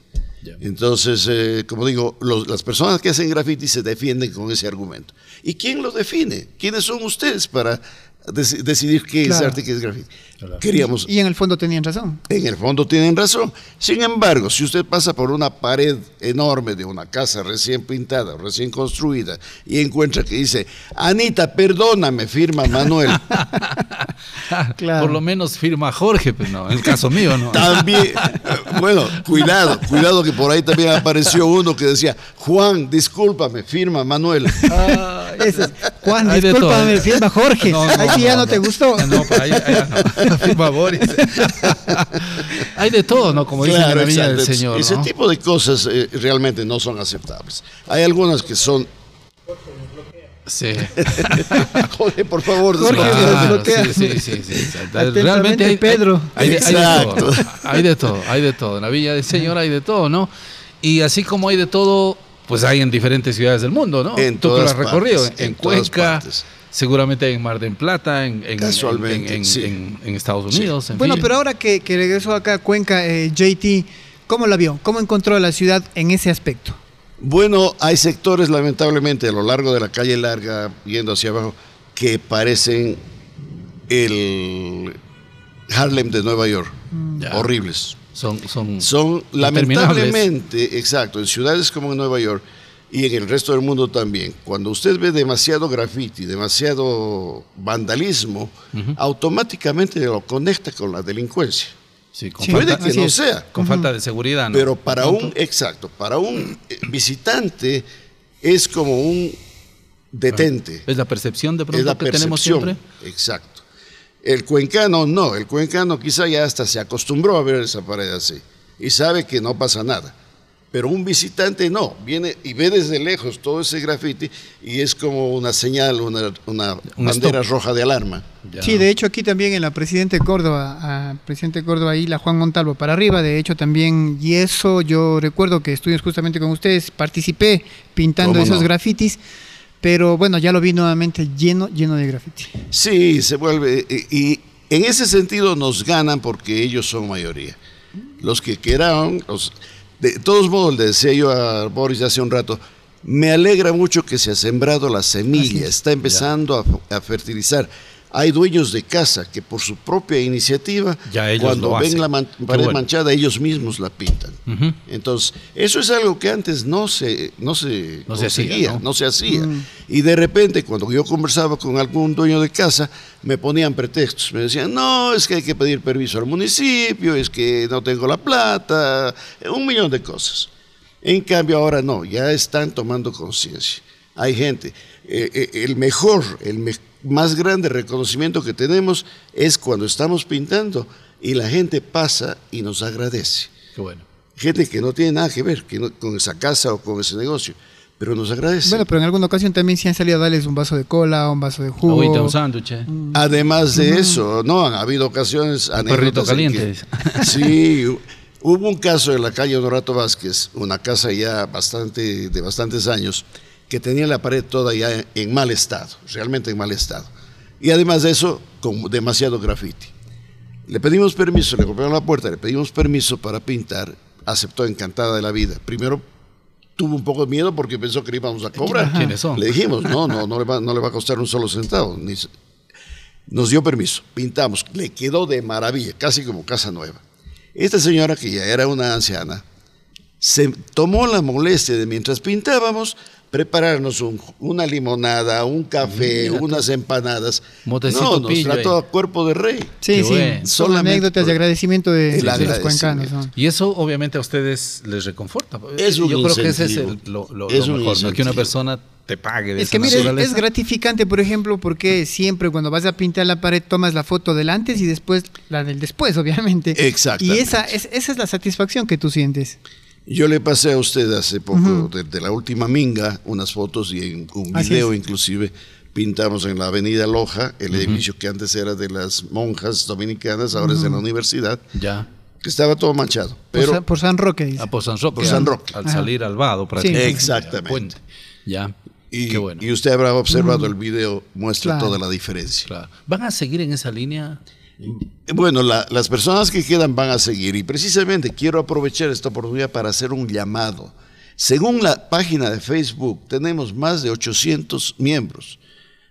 Entonces, 0.61 1.27
eh, 1.31 1.65
como 1.69 1.87
digo, 1.87 2.17
los- 2.21 2.47
las 2.49 2.63
personas 2.63 3.01
que 3.01 3.09
hacen 3.11 3.29
graffiti 3.31 3.67
se 3.69 3.83
defienden 3.83 4.33
con 4.33 4.51
ese 4.51 4.67
argumento. 4.67 5.15
¿Y 5.43 5.55
quién 5.55 5.83
lo 5.83 5.91
define? 5.93 6.49
¿Quiénes 6.59 6.85
son 6.85 7.03
ustedes 7.03 7.47
para 7.49 7.81
deci- 8.26 8.62
decidir 8.62 9.02
qué 9.05 9.23
es 9.25 9.41
arte 9.41 9.61
y 9.61 9.64
qué 9.64 9.73
es 9.73 9.81
graffiti? 9.81 10.07
Queríamos 10.61 11.07
Y 11.09 11.21
en 11.21 11.29
el 11.29 11.37
fondo 11.37 11.57
tenían 11.57 11.85
razón. 11.85 12.19
en 12.29 12.45
el 12.45 12.57
fondo 12.57 12.85
tienen 12.85 13.14
razón. 13.14 13.52
Sin 13.79 14.02
embargo, 14.02 14.50
si 14.50 14.64
usted 14.64 14.85
pasa 14.85 15.12
por 15.12 15.31
una 15.31 15.50
pared 15.50 15.97
enorme 16.21 16.75
de 16.75 16.85
una 16.85 17.07
casa 17.07 17.44
recién 17.44 17.83
pintada, 17.85 18.37
recién 18.37 18.70
construida, 18.73 19.38
y 19.64 19.79
encuentra 19.81 20.25
que 20.25 20.35
dice, 20.35 20.66
Anita, 20.97 21.53
perdóname, 21.55 22.27
firma 22.27 22.64
Manuel. 22.66 23.11
Claro. 24.77 25.03
Por 25.07 25.11
lo 25.12 25.20
menos 25.20 25.57
firma 25.59 25.90
Jorge, 25.92 26.33
pues 26.33 26.51
no, 26.51 26.66
en 26.66 26.73
el 26.79 26.83
caso 26.83 27.09
mío 27.11 27.37
no. 27.38 27.51
También, 27.53 28.03
eh, 28.09 28.14
bueno, 28.81 29.05
cuidado, 29.27 29.79
cuidado 29.88 30.23
que 30.23 30.33
por 30.33 30.51
ahí 30.51 30.62
también 30.62 30.90
apareció 30.90 31.47
uno 31.47 31.75
que 31.75 31.87
decía, 31.87 32.16
Juan, 32.37 32.90
discúlpame, 32.90 33.62
firma 33.62 34.05
Manuel. 34.05 34.47
Ese 35.38 35.62
es- 35.64 35.70
Juan, 36.03 36.33
discúlpame, 36.40 36.92
todo. 36.94 37.03
firma 37.03 37.31
Jorge. 37.31 37.70
No, 37.70 37.85
no, 37.87 38.12
Sí 38.14 38.22
ya 38.22 38.37
no, 38.37 38.46
te 38.46 38.59
gustó. 38.59 38.96
No, 39.07 39.25
pero 39.29 39.42
ahí, 39.42 39.51
ahí 39.53 39.85
no. 40.29 40.38
Firma 40.38 40.68
Boris. 40.70 41.01
Hay 42.77 42.90
de 42.90 43.03
todo, 43.03 43.33
¿no? 43.33 43.46
Como 43.46 43.64
dicen 43.64 43.83
en 43.83 43.96
la 43.96 44.05
viña 44.05 44.29
del. 44.29 44.40
Señor, 44.44 44.81
Ese 44.81 44.96
¿no? 44.96 45.03
tipo 45.03 45.29
de 45.29 45.38
cosas 45.38 45.88
eh, 45.90 46.09
realmente 46.12 46.64
no 46.64 46.81
son 46.81 46.98
aceptables. 46.98 47.62
Hay 47.88 48.03
algunas 48.03 48.42
que 48.42 48.55
son, 48.57 48.87
Sí. 50.44 50.72
Jorge, 51.96 52.25
por 52.25 52.42
favor, 52.42 52.77
Jorge, 52.77 52.96
Claro, 53.01 53.62
sí, 53.94 54.18
sí, 54.20 54.42
sí, 54.42 54.79
Realmente 54.92 55.64
hay, 55.64 55.77
Pedro. 55.77 56.20
Hay, 56.35 56.48
hay 56.48 56.55
de- 56.55 56.66
hay 56.66 56.75
de 56.75 56.81
Exacto. 56.81 57.14
todo. 57.14 57.33
Hay 57.62 57.83
de 57.83 57.96
todo, 57.96 58.22
hay 58.29 58.40
de 58.42 58.53
todo. 58.53 58.77
En 58.79 58.83
la 58.83 58.88
Villa 58.88 59.14
del 59.14 59.22
Señor 59.25 59.57
hay 59.57 59.68
de 59.68 59.81
todo, 59.81 60.09
¿no? 60.09 60.29
Y 60.81 61.01
así 61.03 61.22
como 61.22 61.48
hay 61.48 61.57
de 61.57 61.66
todo, 61.68 62.18
pues 62.48 62.64
hay 62.64 62.81
en 62.81 62.90
diferentes 62.90 63.37
ciudades 63.37 63.62
del 63.62 63.70
mundo, 63.70 64.03
¿no? 64.03 64.18
En 64.18 64.38
Tú 64.38 64.48
que 64.48 64.48
lo 64.48 64.57
todas 64.57 64.72
has 64.72 64.77
recorrido. 64.79 65.22
partes, 65.22 65.40
en, 65.40 65.46
en 65.46 65.55
todas 65.55 65.79
Cuenca, 65.90 66.12
partes. 66.14 66.44
Seguramente 66.73 67.31
en 67.33 67.41
Mar 67.41 67.61
del 67.61 67.77
Plata, 67.77 68.27
en, 68.27 68.43
en- 68.45 68.59
Casualmente, 68.59 69.29
en, 69.29 69.35
en- 69.41 69.45
sí. 69.45 69.63
en- 69.65 69.99
en 70.05 70.15
Estados 70.17 70.57
Unidos. 70.57 70.91
en 70.91 70.99
Bueno, 70.99 71.15
fin. 71.15 71.23
pero 71.23 71.37
ahora 71.37 71.55
que, 71.55 71.79
que 71.81 71.97
regresó 71.97 72.35
acá 72.35 72.55
a 72.55 72.59
Cuenca, 72.59 73.07
eh, 73.07 73.31
JT, 73.33 73.85
¿cómo 74.27 74.49
la 74.49 74.57
vio? 74.57 74.81
¿Cómo 74.83 74.99
encontró 74.99 75.39
la 75.39 75.53
ciudad 75.53 75.85
en 75.95 76.11
ese 76.11 76.31
aspecto? 76.31 76.75
Bueno, 77.21 77.77
hay 77.79 77.97
sectores 77.97 78.49
lamentablemente 78.49 79.29
a 79.29 79.33
lo 79.33 79.43
largo 79.45 79.73
de 79.73 79.79
la 79.79 79.89
calle 79.91 80.17
larga, 80.17 80.73
yendo 80.85 81.13
hacia 81.13 81.31
abajo, 81.31 81.55
que 81.95 82.19
parecen 82.19 82.97
el 83.89 84.95
Harlem 85.77 86.11
de 86.11 86.23
Nueva 86.23 86.49
York. 86.49 86.71
Ya. 87.19 87.37
Horribles. 87.37 87.97
Son, 88.13 88.39
son, 88.49 88.81
Son 88.83 89.23
lamentablemente, 89.33 90.79
exacto, 90.79 91.19
en 91.19 91.27
ciudades 91.27 91.71
como 91.71 91.93
en 91.93 91.99
Nueva 91.99 92.19
York 92.21 92.43
y 92.92 93.07
en 93.07 93.14
el 93.14 93.28
resto 93.28 93.52
del 93.52 93.62
mundo 93.62 93.88
también, 93.88 94.35
cuando 94.44 94.68
usted 94.68 94.98
ve 94.98 95.12
demasiado 95.12 95.66
graffiti, 95.66 96.26
demasiado 96.26 97.42
vandalismo, 97.57 98.50
automáticamente 98.96 99.98
lo 100.00 100.20
conecta 100.20 100.70
con 100.72 100.92
la 100.92 101.00
delincuencia. 101.00 101.68
Sí, 102.12 102.31
con 102.31 102.44
Sí, 102.44 102.52
Puede 102.52 102.66
falta, 102.68 102.87
que 102.87 102.92
no 102.92 103.05
es. 103.05 103.14
sea, 103.14 103.50
con 103.50 103.66
falta 103.66 103.90
de 103.90 104.00
seguridad, 104.00 104.50
¿no? 104.50 104.59
pero 104.59 104.76
para 104.76 105.07
un, 105.07 105.33
exacto, 105.35 105.88
para 105.88 106.18
un 106.18 106.59
eh, 106.68 106.78
visitante 106.90 107.83
es 108.42 108.68
como 108.68 109.00
un 109.00 109.33
detente. 110.12 110.83
es 110.87 110.98
la 110.98 111.07
percepción 111.07 111.57
de 111.57 111.62
Es 111.62 111.68
pronto 111.70 111.87
la 111.87 111.96
que 111.96 112.11
tenemos 112.11 112.42
siempre. 112.42 112.76
Exacto. 113.07 113.62
El 114.22 114.44
cuencano 114.44 115.07
no, 115.07 115.35
el 115.35 115.46
cuencano 115.46 115.98
quizá 115.98 116.28
ya 116.28 116.44
hasta 116.44 116.66
se 116.66 116.78
acostumbró 116.78 117.38
a 117.38 117.42
ver 117.42 117.62
esa 117.62 117.81
pared 117.81 118.12
así 118.12 118.35
y 118.78 118.90
sabe 118.90 119.26
que 119.26 119.40
no 119.40 119.57
pasa 119.57 119.83
nada. 119.83 120.14
Pero 120.73 120.89
un 120.89 121.05
visitante 121.05 121.69
no, 121.69 121.95
viene 122.05 122.35
y 122.43 122.55
ve 122.55 122.71
desde 122.71 122.99
lejos 122.99 123.41
todo 123.41 123.61
ese 123.61 123.79
graffiti 123.79 124.31
y 124.63 124.81
es 124.81 124.95
como 124.95 125.35
una 125.35 125.53
señal, 125.53 126.01
una, 126.01 126.33
una 126.47 126.79
Un 126.97 127.05
bandera 127.05 127.43
stop. 127.43 127.53
roja 127.53 127.75
de 127.75 127.83
alarma. 127.83 128.25
Ya. 128.51 128.63
Sí, 128.63 128.79
de 128.79 128.89
hecho 128.89 129.05
aquí 129.05 129.23
también 129.23 129.53
en 129.53 129.61
la 129.61 129.71
Presidente 129.71 130.19
Córdoba, 130.19 130.79
a 131.11 131.15
Presidente 131.27 131.63
Córdoba 131.63 131.91
ahí, 131.91 132.07
la 132.07 132.17
Juan 132.17 132.39
Montalvo 132.39 132.75
para 132.75 132.95
arriba, 132.95 133.21
de 133.21 133.39
hecho 133.39 133.55
también, 133.55 134.19
y 134.21 134.35
eso 134.37 134.81
yo 134.81 135.21
recuerdo 135.21 135.63
que 135.63 135.75
estuvimos 135.75 136.01
justamente 136.01 136.41
con 136.41 136.51
ustedes, 136.51 136.91
participé 136.91 137.63
pintando 137.93 138.33
¿Cómo 138.33 138.43
esos 138.45 138.57
no? 138.61 138.65
grafitis, 138.65 139.19
pero 139.83 140.17
bueno, 140.17 140.39
ya 140.39 140.53
lo 140.53 140.61
vi 140.63 140.73
nuevamente 140.73 141.29
lleno, 141.37 141.69
lleno 141.69 141.97
de 141.97 142.07
graffiti. 142.07 142.45
Sí, 142.71 143.21
se 143.21 143.37
vuelve. 143.37 143.85
Y, 144.11 144.17
y 144.17 144.41
en 144.71 144.87
ese 144.87 145.05
sentido 145.05 145.55
nos 145.55 145.85
ganan 145.85 146.21
porque 146.21 146.63
ellos 146.63 146.89
son 146.89 147.09
mayoría. 147.09 147.59
Los 148.23 148.41
que 148.41 148.57
quedaron, 148.57 149.23
los, 149.29 149.53
de 150.03 150.19
todos 150.19 150.51
modos, 150.51 150.77
le 150.77 150.87
decía 150.87 151.12
yo 151.12 151.31
a 151.31 151.69
Boris 151.69 152.03
hace 152.03 152.21
un 152.21 152.29
rato, 152.29 152.59
me 153.05 153.31
alegra 153.31 153.73
mucho 153.73 154.05
que 154.05 154.19
se 154.19 154.33
ha 154.33 154.35
sembrado 154.35 154.88
la 154.88 155.01
semilla, 155.03 155.67
está 155.67 155.93
empezando 155.93 156.59
a, 156.91 156.97
a 156.97 157.01
fertilizar. 157.01 157.69
Hay 158.14 158.31
dueños 158.31 158.72
de 158.72 158.83
casa 158.83 159.25
que 159.31 159.40
por 159.40 159.61
su 159.61 159.75
propia 159.77 160.20
iniciativa, 160.20 160.98
Ya 161.12 161.38
cuando 161.40 161.70
ven 161.79 161.87
hacen. 161.87 162.01
la 162.01 162.09
man- 162.09 162.29
pared 162.46 162.64
bueno. 162.64 162.72
manchada, 162.79 163.11
ellos 163.12 163.40
mismos 163.40 163.81
la 163.81 163.88
pintan. 163.88 164.31
Ujú. 164.46 164.72
Entonces, 164.88 165.33
eso 165.55 165.81
es 165.81 165.88
algo 165.90 166.18
que 166.18 166.29
antes 166.29 166.64
no 166.66 166.88
se, 166.88 167.33
no 167.38 167.55
se, 167.55 168.05
No 168.07 168.16
se 168.16 168.27
hacía, 168.27 168.44
conseguía, 168.46 168.72
¿no? 168.72 168.81
no 168.81 168.92
se 168.92 169.07
hacía. 169.07 169.40
Mm. 169.46 169.64
Y 169.88 170.03
de 170.03 170.14
repente, 170.14 170.62
cuando 170.62 170.92
yo 170.92 171.05
conversaba 171.05 171.57
con 171.57 171.79
algún 171.79 172.14
dueño 172.14 172.38
de 172.40 172.51
casa, 172.51 172.90
me 173.22 173.38
ponían 173.38 173.72
pretextos. 173.72 174.33
Me 174.35 174.40
decían, 174.40 174.75
no, 174.75 175.14
es 175.14 175.27
que 175.27 175.37
hay 175.37 175.42
que 175.42 175.55
pedir 175.55 175.81
permiso 175.81 176.18
al 176.18 176.27
municipio, 176.27 177.14
es 177.14 177.31
que 177.31 177.66
no 177.70 177.83
tengo 177.83 178.07
la 178.07 178.18
plata, 178.18 179.14
un 179.51 179.64
millón 179.66 179.90
de 179.90 180.03
cosas. 180.03 180.48
En 181.01 181.20
cambio, 181.22 181.57
ahora 181.57 181.81
no, 181.81 182.05
ya 182.05 182.31
están 182.31 182.70
tomando 182.72 183.11
conciencia. 183.11 183.83
Hay 184.14 184.35
gente. 184.35 184.75
Eh, 185.09 185.31
eh, 185.35 185.51
el 185.65 185.77
mejor, 185.77 186.25
el 186.41 186.59
me- 186.59 186.77
más 187.03 187.35
grande 187.35 187.69
reconocimiento 187.69 188.43
que 188.43 188.55
tenemos 188.55 189.05
es 189.35 189.59
cuando 189.59 189.85
estamos 189.87 190.25
pintando 190.25 190.87
y 191.21 191.35
la 191.35 191.49
gente 191.49 191.81
pasa 191.81 192.37
y 192.51 192.62
nos 192.62 192.83
agradece. 192.83 193.49
Qué 193.75 193.81
bueno. 193.81 194.03
Gente 194.37 194.69
que 194.69 194.81
no 194.81 194.93
tiene 194.93 195.12
nada 195.12 195.29
que 195.29 195.43
ver 195.43 195.65
que 195.65 195.79
no- 195.79 195.93
con 195.95 196.17
esa 196.17 196.35
casa 196.38 196.73
o 196.73 196.79
con 196.79 197.01
ese 197.01 197.17
negocio, 197.17 197.55
pero 197.99 198.15
nos 198.15 198.31
agradece. 198.31 198.71
Bueno, 198.71 198.87
pero 198.87 198.99
en 198.99 199.05
alguna 199.05 199.27
ocasión 199.27 199.53
también 199.53 199.77
sí 199.77 199.88
han 199.88 199.95
salido 199.95 200.19
a 200.19 200.21
darles 200.23 200.47
un 200.47 200.55
vaso 200.55 200.77
de 200.77 200.85
cola, 200.85 201.31
un 201.31 201.41
vaso 201.41 201.62
de 201.62 201.71
jugo. 201.71 201.95
Ahorita 201.95 202.23
un 202.23 202.31
sándwich. 202.31 202.73
eh. 202.73 202.87
Además 203.15 203.77
de 203.77 203.99
eso, 203.99 204.43
no, 204.45 204.67
han 204.67 204.75
habido 204.75 205.07
ocasiones, 205.07 205.69
perrito 205.69 205.95
anécdotas 205.95 206.25
en 206.25 206.27
caliente. 206.31 206.75
que- 207.19 207.25
sí, 207.25 207.85
hu- 207.85 207.99
hubo 208.43 208.69
un 208.69 208.77
caso 208.79 209.12
en 209.15 209.23
la 209.23 209.31
calle 209.33 209.57
Honorato 209.57 209.95
Vázquez, 209.95 210.51
una 210.55 210.79
casa 210.79 211.12
ya 211.12 211.47
bastante, 211.47 212.29
de 212.31 212.41
bastantes 212.41 212.87
años, 212.88 213.25
que 213.73 213.81
tenía 213.81 214.07
la 214.07 214.21
pared 214.21 214.45
toda 214.45 214.75
ya 214.75 215.03
en, 215.15 215.33
mal 215.33 215.51
estado, 215.51 215.89
realmente 216.13 216.51
en 216.51 216.59
mal 216.59 216.71
estado. 216.73 217.07
Y 217.59 217.71
además 217.71 218.03
de 218.03 218.11
eso, 218.11 218.39
con 218.61 218.83
demasiado 218.91 219.41
graffiti. 219.41 219.87
Le 220.67 220.79
pedimos 220.79 221.15
permiso, 221.15 221.57
le 221.57 221.65
golpearon 221.65 221.91
la 221.91 222.03
puerta, 222.03 222.31
le 222.31 222.37
pedimos 222.37 222.71
permiso 222.71 223.17
para 223.17 223.41
pintar, 223.41 223.97
aceptó 224.27 224.67
encantada 224.67 225.17
de 225.17 225.23
la 225.23 225.33
vida. 225.33 225.57
Primero 225.65 226.03
tuvo 226.77 226.97
un 226.97 227.03
poco 227.03 227.25
de 227.25 227.31
miedo 227.31 227.57
porque 227.57 227.79
pensó 227.79 228.05
que 228.05 228.11
le 228.11 228.19
íbamos 228.19 228.45
a 228.45 228.51
cobrar. 228.51 228.93
¿Quiénes 228.93 229.21
son? 229.21 229.41
Le 229.41 229.47
dijimos, 229.47 229.85
no, 229.85 230.07
no, 230.07 230.27
no 230.27 230.39
le 230.39 230.45
va, 230.45 230.61
no 230.61 230.75
le 230.75 230.81
va 230.81 230.89
a 230.89 230.93
costar 230.93 231.19
un 231.19 231.27
solo 231.27 231.49
centavo. 231.49 231.97
ni 231.99 232.13
nos 233.29 233.49
dio 233.49 233.63
permiso, 233.63 234.03
pintamos, 234.13 234.67
le 234.75 234.91
quedó 234.91 235.25
de 235.25 235.41
maravilla, 235.41 235.95
casi 235.97 236.25
como 236.25 236.45
casa 236.45 236.71
nueva. 236.71 237.01
Esta 237.55 237.81
señora, 237.81 238.17
que 238.17 238.33
ya 238.33 238.45
era 238.45 238.67
una 238.67 238.93
anciana, 238.93 239.43
se 240.19 240.49
tomó 240.75 241.07
la 241.07 241.23
molestia 241.23 241.75
de 241.75 241.87
mientras 241.87 242.21
pintábamos 242.21 242.99
prepararnos 243.33 244.03
un- 244.03 244.21
una 244.40 244.66
limonada, 244.66 245.45
un 245.47 245.64
café, 245.64 246.31
unas 246.31 246.68
empanadas. 246.68 247.42
Motecito 247.64 248.05
no, 248.05 248.21
nos 248.21 248.31
pillo 248.31 248.53
trató 248.53 248.77
a 248.77 248.87
cuerpo 248.87 249.27
de 249.27 249.33
rey. 249.35 249.59
Sí, 249.81 249.95
Qué 249.95 250.05
sí. 250.05 250.11
bueno. 250.11 250.47
Son 250.47 250.77
anécdotas 250.77 251.25
de 251.25 251.33
agradecimiento 251.33 251.90
de, 251.90 252.21
de 252.21 252.45
los 252.47 252.59
cuencanos. 252.59 253.11
¿no? 253.11 253.29
Y 253.35 253.47
eso 253.47 253.71
obviamente 253.75 254.18
a 254.18 254.21
ustedes 254.21 254.83
les 254.87 255.07
reconforta. 255.07 255.59
Es 255.79 255.99
un 255.99 256.11
Yo 256.11 256.23
creo 256.23 256.37
que 256.37 256.49
ese 256.49 256.66
es 256.66 256.77
el- 256.77 257.01
lo, 257.07 257.27
lo- 257.33 257.49
Es 257.49 257.66
lo 257.66 257.75
un 257.75 257.81
mejor, 257.81 258.03
¿no? 258.03 258.12
que 258.12 258.21
una 258.21 258.35
persona 258.35 258.79
te 259.07 259.16
pague 259.16 259.55
de 259.55 259.62
Es 259.62 259.68
esa 259.68 259.73
que 259.73 259.79
mire, 259.79 260.23
es 260.23 260.35
gratificante, 260.35 261.07
por 261.07 261.18
ejemplo, 261.18 261.57
porque 261.59 262.05
siempre 262.05 262.51
cuando 262.51 262.71
vas 262.71 262.85
a 262.85 262.92
pintar 262.92 263.27
la 263.27 263.40
pared 263.40 263.62
tomas 263.66 263.95
la 263.95 264.05
foto 264.05 264.35
del 264.35 264.51
antes 264.51 264.79
y 264.81 264.87
después 264.87 265.25
la 265.49 265.64
del 265.64 265.81
después, 265.81 266.18
obviamente. 266.18 266.87
Exactamente. 266.87 267.40
Y 267.40 267.42
esa 267.42 267.62
es, 267.62 267.88
esa 267.92 268.12
es 268.12 268.18
la 268.18 268.27
satisfacción 268.27 268.87
que 268.87 268.99
tú 268.99 269.11
sientes. 269.11 269.59
Yo 270.07 270.27
le 270.29 270.41
pasé 270.41 270.73
a 270.73 270.79
usted 270.79 271.11
hace 271.12 271.41
poco, 271.41 271.88
de, 271.93 272.03
de 272.03 272.21
la 272.21 272.31
última 272.33 272.67
minga, 272.69 273.21
unas 273.25 273.53
fotos 273.53 273.93
y 273.93 273.99
en 274.12 274.27
un 274.35 274.53
video 274.53 274.93
inclusive 274.95 275.53
pintamos 275.93 276.45
en 276.47 276.59
la 276.59 276.67
avenida 276.69 277.07
Loja, 277.07 277.55
el 277.59 277.75
edificio 277.75 278.17
que 278.19 278.27
antes 278.27 278.55
era 278.57 278.75
de 278.75 278.88
las 278.88 279.25
monjas 279.31 279.87
dominicanas, 279.87 280.55
ahora 280.55 280.73
es 280.73 280.83
de 280.83 280.91
la 280.91 280.97
universidad, 280.99 281.61
Ya. 281.75 282.09
que 282.43 282.49
estaba 282.49 282.75
todo 282.77 282.95
manchado. 282.95 283.29
Por, 283.29 283.61
Pero 283.61 283.83
por 283.83 283.99
San 283.99 284.17
Roque, 284.19 284.47
dice. 284.47 284.59
Ah, 284.62 284.67
por 284.67 284.83
San 284.83 284.99
Roque. 284.99 285.15
Por 285.17 285.27
San 285.27 285.47
Roque. 285.47 285.73
Al 285.77 285.88
salir 285.88 286.25
al 286.25 286.35
vado, 286.35 286.67
prácticamente. 286.67 287.09
Exactamente. 287.11 287.62
Ya, 287.65 287.69
puente. 287.69 287.97
Ya. 288.47 288.75
y, 289.11 289.29
Qué 289.29 289.38
bueno. 289.38 289.62
y 289.62 289.71
usted 289.71 289.93
habrá 289.93 290.15
observado 290.15 290.67
el 290.67 290.75
video, 290.75 291.23
muestra 291.35 291.73
Claro. 291.75 291.87
toda 291.87 291.99
la 291.99 292.09
diferencia. 292.09 292.67
Claro. 292.67 292.88
¿Van 293.07 293.23
a 293.23 293.31
seguir 293.31 293.61
en 293.61 293.73
esa 293.75 293.93
línea? 293.93 294.41
Bueno, 295.35 295.63
la- 295.63 295.87
las 295.91 296.09
personas 296.09 296.51
que 296.51 296.65
quedan 296.65 296.95
van 296.95 297.11
a 297.11 297.19
seguir 297.19 297.55
y 297.57 297.63
precisamente 297.63 298.31
quiero 298.31 298.59
aprovechar 298.59 299.11
esta 299.11 299.29
oportunidad 299.29 299.71
para 299.71 299.91
hacer 299.91 300.13
un 300.13 300.27
llamado. 300.29 300.93
Según 301.37 301.83
la 301.83 302.09
página 302.11 302.51
de 302.51 302.61
Facebook, 302.61 303.27
tenemos 303.29 303.75
más 303.75 304.03
de 304.03 304.11
800 304.11 304.97
miembros. 304.99 305.59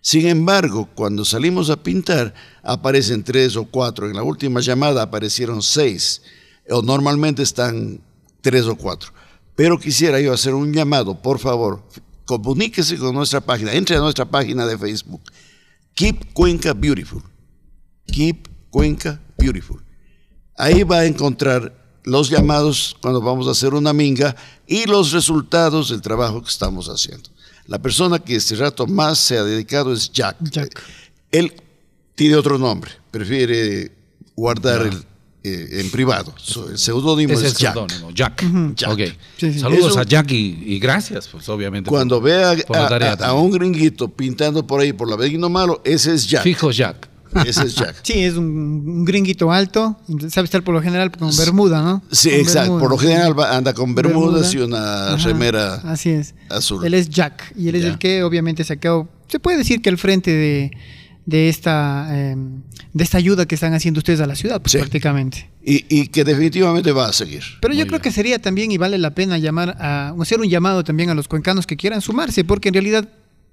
Sin 0.02 0.28
embargo, 0.28 0.90
cuando 0.96 1.24
salimos 1.26 1.70
a 1.70 1.84
pintar, 1.84 2.34
aparecen 2.64 3.24
tres 3.24 3.56
o 3.56 3.66
cuatro. 3.66 4.08
En 4.10 4.16
la 4.16 4.24
última 4.24 4.60
llamada 4.60 5.04
aparecieron 5.04 5.62
seis, 5.62 6.24
o 6.70 6.82
normalmente 6.82 7.44
están 7.44 8.02
tres 8.42 8.66
o 8.66 8.76
cuatro. 8.76 9.12
Pero 9.56 9.78
quisiera 9.80 10.20
yo 10.20 10.34
hacer 10.34 10.56
un 10.56 10.74
llamado, 10.74 11.22
por 11.22 11.38
favor, 11.38 11.84
comuníquese 12.26 12.98
con 12.98 13.14
nuestra 13.14 13.42
página, 13.42 13.74
entre 13.74 13.96
a 13.96 14.00
nuestra 14.00 14.26
página 14.26 14.66
de 14.66 14.78
Facebook. 14.78 15.22
Keep 15.94 16.34
Cuenca 16.34 16.74
Beautiful. 16.74 17.22
Keep 18.08 18.48
Cuenca 18.72 19.20
Beautiful. 19.38 19.84
Ahí 20.58 20.84
va 20.84 21.00
a 21.00 21.06
encontrar 21.06 21.74
los 22.04 22.30
llamados 22.30 22.96
cuando 23.02 23.22
vamos 23.22 23.48
a 23.48 23.52
hacer 23.52 23.74
una 23.74 23.94
minga 23.94 24.36
y 24.66 24.86
los 24.86 25.12
resultados 25.12 25.90
del 25.90 26.02
trabajo 26.02 26.42
que 26.42 26.50
estamos 26.50 26.88
haciendo. 26.88 27.30
La 27.68 27.80
persona 27.80 28.20
que 28.20 28.36
este 28.36 28.56
rato 28.56 28.88
más 28.88 29.20
se 29.20 29.38
ha 29.38 29.44
dedicado 29.44 29.94
es 29.94 30.12
Jack. 30.12 30.38
Jack. 30.50 30.82
Él 31.32 31.54
tiene 32.16 32.36
otro 32.36 32.58
nombre, 32.58 32.92
prefiere 33.12 33.92
guardar 34.36 34.88
el, 34.88 35.06
eh, 35.44 35.82
en 35.82 35.90
privado. 35.92 36.34
El 36.70 36.78
seudónimo 36.78 37.34
es 37.34 37.44
es 37.44 37.58
Jack. 37.58 37.76
Jack. 38.14 38.44
Jack. 38.76 38.92
Ok. 38.92 39.00
Sí, 39.38 39.54
sí. 39.54 39.60
Saludos 39.60 39.92
Eso- 39.92 40.00
a 40.00 40.04
Jack 40.04 40.32
y, 40.32 40.64
y 40.76 40.80
gracias, 40.80 41.28
pues 41.28 41.48
obviamente. 41.50 41.90
Cuando 41.90 42.20
vea 42.20 42.52
a, 42.52 43.34
un 43.34 43.52
gringuito 43.52 44.10
pintando 44.10 44.66
por 44.66 44.82
ahí 44.82 44.94
por 44.94 45.10
la 45.10 45.16
Benigno 45.16 45.50
Malo, 45.50 45.82
ese 45.84 46.14
es 46.14 46.28
Jack. 46.28 46.44
Fijo 46.44 46.72
Jack. 46.72 47.11
Ese 47.46 47.64
es 47.66 47.76
Jack. 47.76 47.96
Sí, 48.04 48.20
es 48.24 48.36
un, 48.36 48.46
un 48.46 49.06
gringuito 49.06 49.52
alto, 49.52 50.00
sabe 50.30 50.46
estar 50.46 50.64
por 50.64 50.74
lo 50.74 50.82
general 50.82 51.12
con 51.12 51.36
bermuda, 51.36 51.82
¿no? 51.82 52.04
Sí, 52.12 52.30
Con 52.30 52.40
exacto. 52.40 52.62
bermuda. 52.74 52.80
Por 52.82 52.90
lo 52.92 52.98
general 52.98 53.36
anda 53.52 53.74
con 53.74 53.96
bermudas 53.96 54.52
Bermuda. 54.54 54.54
y 54.54 54.68
una 54.68 55.14
Ajá, 55.14 55.28
remera 55.28 55.74
Así 55.86 56.10
es. 56.10 56.36
azul. 56.50 56.86
Él 56.86 56.94
es 56.94 57.10
Jack 57.10 57.54
y 57.58 57.70
él 57.70 57.76
es 57.76 57.86
el 57.86 57.98
que 57.98 58.24
obviamente 58.24 58.64
se 58.64 58.74
ha 58.74 58.76
quedado, 58.78 59.08
se 59.28 59.40
puede 59.40 59.58
decir 59.58 59.82
que 59.82 59.90
al 59.90 59.98
frente 59.98 60.32
de, 60.32 60.72
de 61.26 61.50
esta 61.50 62.08
eh, 62.12 62.36
de 62.94 63.04
esta 63.06 63.18
ayuda 63.18 63.46
que 63.46 63.56
están 63.56 63.74
haciendo 63.74 64.00
ustedes 64.00 64.20
a 64.20 64.28
la 64.28 64.36
ciudad, 64.36 64.62
pues, 64.62 64.74
Sí. 64.74 64.78
prácticamente. 64.80 65.50
y, 65.64 65.86
y 65.90 66.08
que 66.08 66.24
definitivamente 66.26 66.92
va 66.92 67.08
a 67.08 67.14
seguir. 67.14 67.42
Pero 67.62 67.74
yo 67.74 67.80
Muy 67.82 67.88
creo 67.88 68.00
bien. 68.00 68.02
que 68.02 68.12
sería 68.12 68.40
también 68.40 68.72
y 68.72 68.78
vale 68.78 68.98
la 68.98 69.12
pena 69.16 69.38
llamar 69.38 69.78
a 69.80 70.14
hacer 70.20 70.42
un 70.42 70.50
llamado 70.50 70.84
también 70.84 71.10
a 71.10 71.14
los 71.14 71.28
cuencanos 71.30 71.66
que 71.68 71.78
quieran 71.78 72.02
sumarse, 72.02 72.44
porque 72.44 72.68
en 72.70 72.74
realidad 72.74 73.08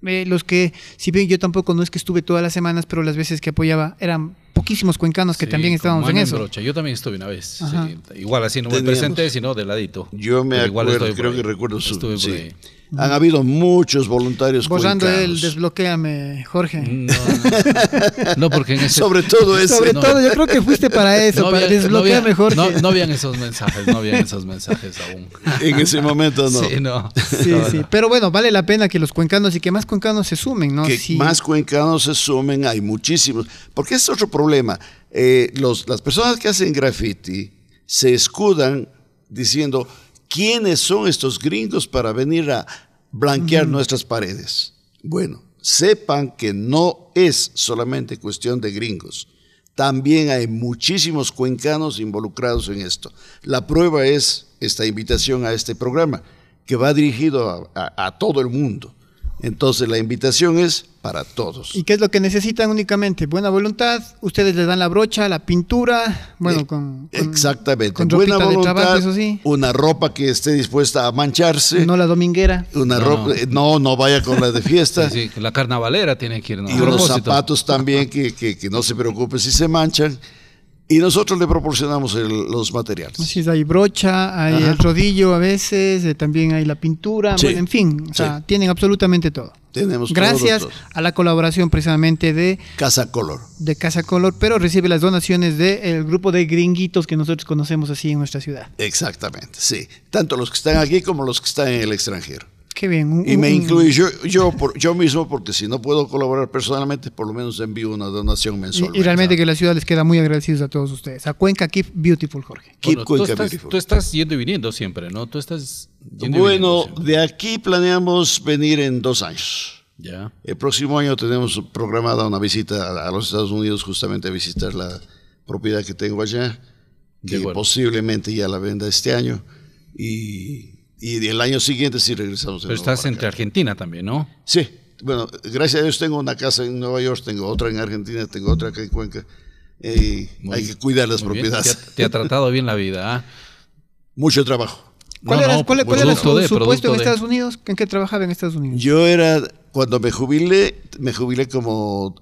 eh, 0.07 0.25
los 0.27 0.45
que, 0.45 0.73
si 0.97 1.11
bien 1.11 1.29
yo 1.29 1.39
tampoco 1.39 1.75
no 1.75 1.83
es 1.83 1.91
que 1.91 1.99
estuve 1.99 2.23
todas 2.23 2.43
las 2.43 2.53
semanas, 2.53 2.87
pero 2.87 3.03
las 3.03 3.17
veces 3.17 3.41
que 3.41 3.51
apoyaba 3.51 3.97
eran 4.01 4.37
poquísimos 4.59 4.99
cuencanos 4.99 5.37
que 5.37 5.47
Sí, 5.47 5.51
también 5.51 5.75
estábamos 5.75 6.09
en 6.11 6.19
eso. 6.19 6.37
brocha. 6.37 6.61
Yo 6.61 6.75
también 6.75 6.95
estuve 6.95 7.17
una 7.17 7.27
vez. 7.27 7.45
Sí. 7.59 7.99
Igual 8.21 8.45
así 8.45 8.61
no 8.63 8.69
me 8.71 8.77
Teníamos- 8.77 8.99
presenté, 8.99 9.31
sino 9.31 9.55
de 9.55 9.65
ladito. 9.65 10.09
Yo 10.13 10.45
me 10.45 10.57
Pero 10.57 10.67
igual 10.67 10.89
acuerdo, 10.89 11.07
por 11.07 11.15
creo 11.17 11.33
que 11.35 11.43
recuerdo 11.43 11.81
su. 11.81 11.95
Estuve 11.95 12.19
por 12.19 12.31
ahí. 12.31 12.53
Han 12.97 13.13
habido 13.13 13.43
muchos 13.45 14.09
voluntarios 14.09 14.67
Borrando 14.67 15.07
el 15.07 15.13
cuencanos. 15.13 15.43
desbloqueame, 15.43 16.45
Jorge. 16.47 16.79
No, 16.89 17.13
no, 18.37 18.51
porque 18.51 18.75
en 18.75 18.81
ese 18.81 18.99
Sobre 19.01 19.23
todo 19.23 19.59
ese. 19.59 19.75
Sobre 19.77 19.93
no. 19.93 20.01
todo, 20.01 20.21
yo 20.23 20.31
creo 20.31 20.47
que 20.47 20.63
fuiste 20.63 20.89
para 20.89 21.23
eso, 21.23 21.41
no 21.41 21.51
para 21.51 21.67
había- 21.67 21.69
no 21.77 21.83
desbloquear 21.83 22.19
había- 22.19 22.29
mejor. 22.31 22.57
No, 22.57 22.71
no 22.71 22.89
habían 22.89 23.11
esos 23.11 23.37
mensajes, 23.37 23.87
no 23.87 23.99
habían 23.99 24.17
esos 24.17 24.47
mensajes 24.47 24.97
aún. 25.11 25.27
En 25.61 25.79
ese 25.81 26.01
momento 26.01 26.49
no. 26.49 26.61
Sí, 26.61 26.81
no. 26.81 27.11
Sí, 27.43 27.51
No, 27.51 27.69
sí. 27.71 27.77
no. 27.79 27.89
Pero 27.91 28.09
bueno, 28.09 28.31
vale 28.31 28.51
la 28.51 28.65
pena 28.65 28.89
que 28.89 28.99
los 28.99 29.13
cuencanos 29.13 29.55
y 29.55 29.61
que 29.61 29.71
más 29.71 29.85
cuencanos 29.85 30.27
se 30.27 30.37
sumen, 30.37 30.75
¿no? 30.75 30.85
que 30.87 30.97
Sí. 30.99 31.17
más 31.17 31.43
cuencanos 31.43 32.05
se 32.05 32.15
sumen, 32.15 32.67
hay 32.67 32.81
muchísimos. 32.81 33.47
Porque 33.75 33.97
es 33.97 34.09
otro 34.09 34.29
problema. 34.29 34.48
Eh, 35.11 35.53
los, 35.57 35.89
las 35.89 36.01
personas 36.03 36.39
que 36.39 36.49
hacen 36.49 36.73
graffiti 36.73 37.53
se 37.87 38.13
escudan 38.15 38.89
diciendo, 39.29 39.87
¿quiénes 40.29 40.81
son 40.81 41.09
estos 41.09 41.39
gringos 41.39 41.87
para 41.87 42.13
venir 42.13 42.51
a 42.51 42.67
blanquear 43.13 43.67
nuestras 43.67 44.05
paredes? 44.05 44.75
Bueno, 45.03 45.43
sepan 45.61 46.37
que 46.37 46.53
no 46.53 47.11
es 47.15 47.51
solamente 47.55 48.19
cuestión 48.19 48.61
de 48.61 48.71
gringos. 48.73 49.29
También 49.75 50.31
hay 50.31 50.47
muchísimos 50.49 51.31
cuencanos 51.31 52.01
involucrados 52.01 52.69
en 52.69 52.81
esto. 52.81 53.13
La 53.43 53.67
prueba 53.67 54.05
es 54.07 54.49
esta 54.61 54.85
invitación 54.85 55.45
a 55.47 55.53
este 55.53 55.75
programa, 55.75 56.23
que 56.67 56.77
va 56.77 56.93
dirigido 56.93 57.49
a- 57.49 57.71
a- 57.97 58.07
a 58.09 58.19
todo 58.19 58.41
el 58.41 58.49
mundo. 58.49 58.95
Entonces 59.41 59.89
la 59.89 59.99
invitación 59.99 60.59
es 60.59 60.85
para 61.01 61.23
todos. 61.23 61.75
¿Y 61.77 61.85
qué 61.85 61.93
es 61.95 62.01
lo 62.01 62.11
que 62.11 62.19
necesitan 62.19 62.71
únicamente? 62.71 63.27
Buena 63.27 63.51
voluntad, 63.51 64.03
ustedes 64.21 64.57
le 64.57 64.67
dan 64.67 64.81
la 64.81 64.89
brocha, 64.89 65.29
la 65.29 65.39
pintura, 65.47 66.35
bueno, 66.41 66.61
Eh, 66.61 66.67
con... 66.67 67.09
con- 67.09 67.29
Exactamente. 67.31 67.95
Con 67.95 68.09
Buena 68.09 68.37
de 68.37 68.45
voluntad, 68.45 68.75
trabajo, 68.75 68.97
eso 68.99 69.15
sí. 69.15 69.41
una 69.45 69.73
ropa 69.73 70.13
que 70.13 70.29
esté 70.29 70.53
dispuesta 70.53 71.07
a 71.07 71.13
mancharse, 71.13 71.87
No 71.87 71.97
la 71.97 72.07
dominguera. 72.07 72.67
una 72.75 72.99
No, 72.99 73.05
ropa, 73.05 73.29
no. 73.29 73.33
eh, 73.35 73.47
no, 73.49 73.79
no 73.79 73.97
vaya 73.97 74.23
con 74.23 74.41
la 74.41 74.51
de 74.51 74.61
fiesta, 74.61 75.09
Sí, 75.11 75.31
sí, 75.33 75.41
la 75.41 75.53
carnavalera 75.53 76.19
tiene 76.19 76.43
que 76.43 76.55
ir. 76.55 76.63
¿no? 76.63 76.69
y 76.69 76.73
A 76.73 76.77
unos 76.77 76.87
propósito. 76.97 77.15
zapatos 77.31 77.65
también 77.65 78.11
que, 78.11 78.35
que- 78.35 78.59
que 78.59 78.69
no 78.69 78.83
se 78.83 78.95
preocupe 78.97 79.39
si 79.39 79.53
se 79.53 79.69
manchan, 79.69 80.19
y 80.89 80.99
nosotros 80.99 81.39
le 81.39 81.47
proporcionamos 81.47 82.15
el- 82.15 82.47
los 82.51 82.73
materiales. 82.73 83.21
Así 83.21 83.41
es, 83.41 83.49
hay 83.49 83.63
brocha, 83.65 84.43
hay 84.43 84.55
Ajá. 84.55 84.71
el 84.73 84.79
rodillo 84.79 85.35
a 85.35 85.39
veces, 85.39 86.05
eh, 86.05 86.15
también 86.15 86.53
hay 86.55 86.65
la 86.65 86.77
pintura, 86.77 87.37
Sí. 87.37 87.47
bueno, 87.47 87.59
en 87.61 87.69
fin, 87.69 88.07
o 88.11 88.15
sea, 88.15 88.39
Sí. 88.39 88.45
tienen 88.47 88.71
absolutamente 88.71 89.31
todo. 89.31 89.53
Tenemos 89.71 90.09
todo, 90.09 90.15
Gracias 90.23 90.61
todo. 90.63 90.71
a 90.95 91.01
la 91.03 91.13
colaboración 91.13 91.69
precisamente 91.69 92.33
de, 92.33 92.59
Casa 92.77 93.13
Color. 93.13 93.41
de 93.59 93.77
Casa 93.77 94.03
Color, 94.03 94.35
pero 94.41 94.59
recibe 94.59 94.89
las 94.89 95.03
donaciones 95.03 95.59
del 95.59 96.05
grupo 96.05 96.33
de 96.33 96.47
gringuitos 96.47 97.07
que 97.07 97.17
nosotros 97.17 97.45
conocemos 97.45 97.91
así 97.91 98.11
en 98.11 98.19
nuestra 98.19 98.41
ciudad. 98.41 98.69
Exactamente, 98.79 99.51
sí. 99.61 99.87
Tanto 100.11 100.37
los 100.37 100.51
que 100.51 100.57
están 100.57 100.79
aquí 100.79 101.03
como 101.03 101.23
los 101.25 101.41
que 101.41 101.47
están 101.49 101.69
en 101.69 101.83
el 101.83 101.93
extranjero. 101.93 102.47
Qué 102.79 102.87
bien. 102.87 103.11
un- 103.13 103.29
Y 103.29 103.37
me 103.37 103.49
un- 103.49 103.63
incluyo 103.63 104.09
yo, 104.09 104.25
yo, 104.25 104.53
por, 104.53 104.79
yo 104.79 104.95
mismo, 104.95 105.27
porque 105.29 105.53
si 105.53 105.67
no 105.67 105.83
puedo 105.83 106.07
colaborar 106.07 106.49
personalmente, 106.49 107.11
por 107.11 107.27
lo 107.27 107.33
menos 107.33 107.59
envío 107.59 107.91
una 107.91 108.05
donación 108.07 108.61
mensual. 108.61 108.93
Y, 108.95 109.01
y 109.01 109.03
realmente 109.03 109.37
que 109.37 109.45
la 109.45 109.57
ciudad 109.57 109.75
les 109.75 109.85
queda 109.85 110.05
muy 110.05 110.19
agradecidos 110.21 110.63
a 110.63 110.69
todos 110.69 110.93
ustedes. 110.93 111.27
A 111.27 111.35
Cuenca 111.35 111.67
Keep 111.67 111.87
Beautiful, 111.93 112.43
Jorge. 112.45 112.77
Keep 112.79 112.95
Bueno, 112.95 113.01
tú, 113.01 113.07
Cuenca 113.07 113.25
estás, 113.33 113.39
beautiful. 113.51 113.71
tú 113.71 113.77
estás 113.79 114.13
yendo 114.13 114.35
y 114.35 114.37
viniendo 114.37 114.71
siempre, 114.71 115.11
¿no? 115.11 115.27
Tú 115.27 115.39
estás 115.41 115.89
yendo 116.17 116.39
y 116.39 116.41
Bueno, 116.41 116.85
de 117.03 117.19
aquí 117.19 117.59
planeamos 117.59 118.41
venir 118.45 118.79
en 118.79 119.03
dos 119.03 119.23
años. 119.23 119.85
Ya. 119.97 120.33
El 120.45 120.57
próximo 120.57 120.97
año 121.01 121.17
tenemos 121.17 121.61
programada 121.73 122.29
una 122.29 122.39
visita 122.39 122.77
a, 122.87 123.09
a 123.09 123.11
los 123.11 123.25
Estados 123.27 123.51
Unidos 123.51 123.83
justamente 123.83 124.29
a 124.29 124.31
visitar 124.31 124.73
la 124.73 125.01
propiedad 125.49 125.85
que 125.85 125.95
tengo 125.95 126.23
allá, 126.23 126.61
que 127.27 127.41
posiblemente 127.41 128.33
ya 128.33 128.47
la 128.47 128.59
venda 128.59 128.87
este 128.87 129.13
año. 129.13 129.43
Y, 129.97 130.78
y 131.01 131.25
el 131.27 131.41
año 131.41 131.61
siguiente 131.61 132.01
sí 132.01 132.15
regresamos. 132.15 132.63
Pero 132.63 132.75
estás 132.75 133.05
entre 133.05 133.27
acá. 133.27 133.29
Argentina 133.29 133.75
también, 133.75 134.07
¿no? 134.07 134.29
Sí, 134.45 134.69
bueno, 135.03 135.29
gracias 135.45 135.81
a 135.81 135.85
Dios 135.85 135.99
tengo 135.99 136.19
una 136.19 136.37
casa 136.37 136.65
en 136.65 136.81
Nueva 136.81 137.01
York, 137.01 137.23
tengo 137.25 137.47
otra 137.47 137.69
en 137.69 137.79
Argentina, 137.79 138.27
tengo 138.27 138.53
otra 138.53 138.69
acá 138.71 138.83
en 138.83 138.89
Cuenca. 138.89 139.25
Eh, 139.81 140.29
Muy- 140.41 140.57
hay 140.57 140.67
que 140.67 140.75
cuidar 140.75 141.09
las 141.09 141.23
propiedades. 141.23 141.77
Te 141.77 141.83
ha, 141.83 141.95
te 141.95 142.05
ha 142.05 142.09
tratado 142.11 142.51
bien 142.51 142.67
la 142.67 142.75
vida, 142.75 143.15
¿ah? 143.17 143.25
Mucho 144.17 144.45
trabajo. 144.45 144.85
¿Cuál 145.25 145.39
No, 145.41 145.45
era, 145.47 145.57
no, 145.57 145.65
cuál- 145.67 145.85
cuál 145.85 146.01
era 146.01 146.17
su, 146.17 146.37
de, 146.37 146.49
su 146.49 146.59
puesto 146.59 146.89
en 146.89 146.95
de. 146.95 146.99
Estados 146.99 147.21
Unidos? 147.23 147.59
¿En 147.67 147.77
qué 147.77 147.87
trabajaba 147.87 148.25
en 148.25 148.31
Estados 148.31 148.57
Unidos? 148.57 148.81
Yo 148.83 149.07
era, 149.07 149.41
cuando 149.73 150.01
me 150.01 150.11
jubilé, 150.11 150.81
me 150.99 151.13
jubilé 151.13 151.49
como 151.49 152.15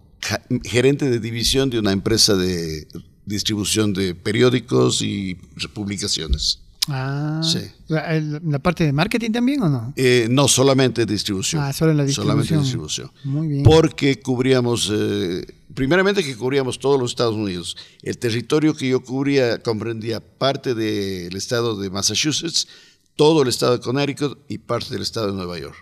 gerente 0.65 1.09
de 1.09 1.19
división 1.21 1.71
de 1.71 1.79
una 1.79 1.93
empresa 1.93 2.35
de 2.35 2.87
distribución 3.25 3.93
de 3.95 4.15
periódicos 4.15 5.01
y 5.03 5.35
publicaciones. 5.75 6.61
Ah, 6.89 7.41
Sí. 7.45 7.59
¿La, 7.89 8.59
parte 8.61 8.85
de 8.85 8.93
marketing 8.93 9.31
también 9.33 9.63
o 9.63 9.69
no? 9.69 9.93
Eh, 9.97 10.27
no 10.31 10.49
solamente 10.49 11.05
distribución. 11.07 11.63
Ah, 11.63 11.73
solo 11.73 11.91
en 11.93 11.99
la 11.99 12.09
Solamente 12.09 12.55
distribución. 12.55 12.87
distribución. 12.87 13.11
Muy 13.25 13.49
bien. 13.49 13.63
Porque 13.63 14.21
cubríamos, 14.21 14.91
eh, 14.93 15.47
primeramente 15.75 16.23
que 16.25 16.37
cubríamos 16.37 16.79
todos 16.79 16.99
los 17.01 17.11
Estados 17.11 17.35
Unidos. 17.35 17.77
El 18.03 18.19
territorio 18.19 18.75
que 18.75 18.89
yo 18.89 19.01
cubría 19.05 19.59
comprendía 19.63 20.21
parte 20.21 20.75
del 20.75 21.35
estado 21.37 21.77
de 21.79 21.91
Massachusetts, 21.91 22.69
todo 23.17 23.43
el 23.43 23.49
estado 23.49 23.79
de 23.79 23.81
Connecticut 23.83 24.39
y 24.49 24.59
parte 24.59 24.91
del 24.93 25.03
estado 25.03 25.29
de 25.29 25.33
Nueva 25.35 25.59
York. 25.59 25.77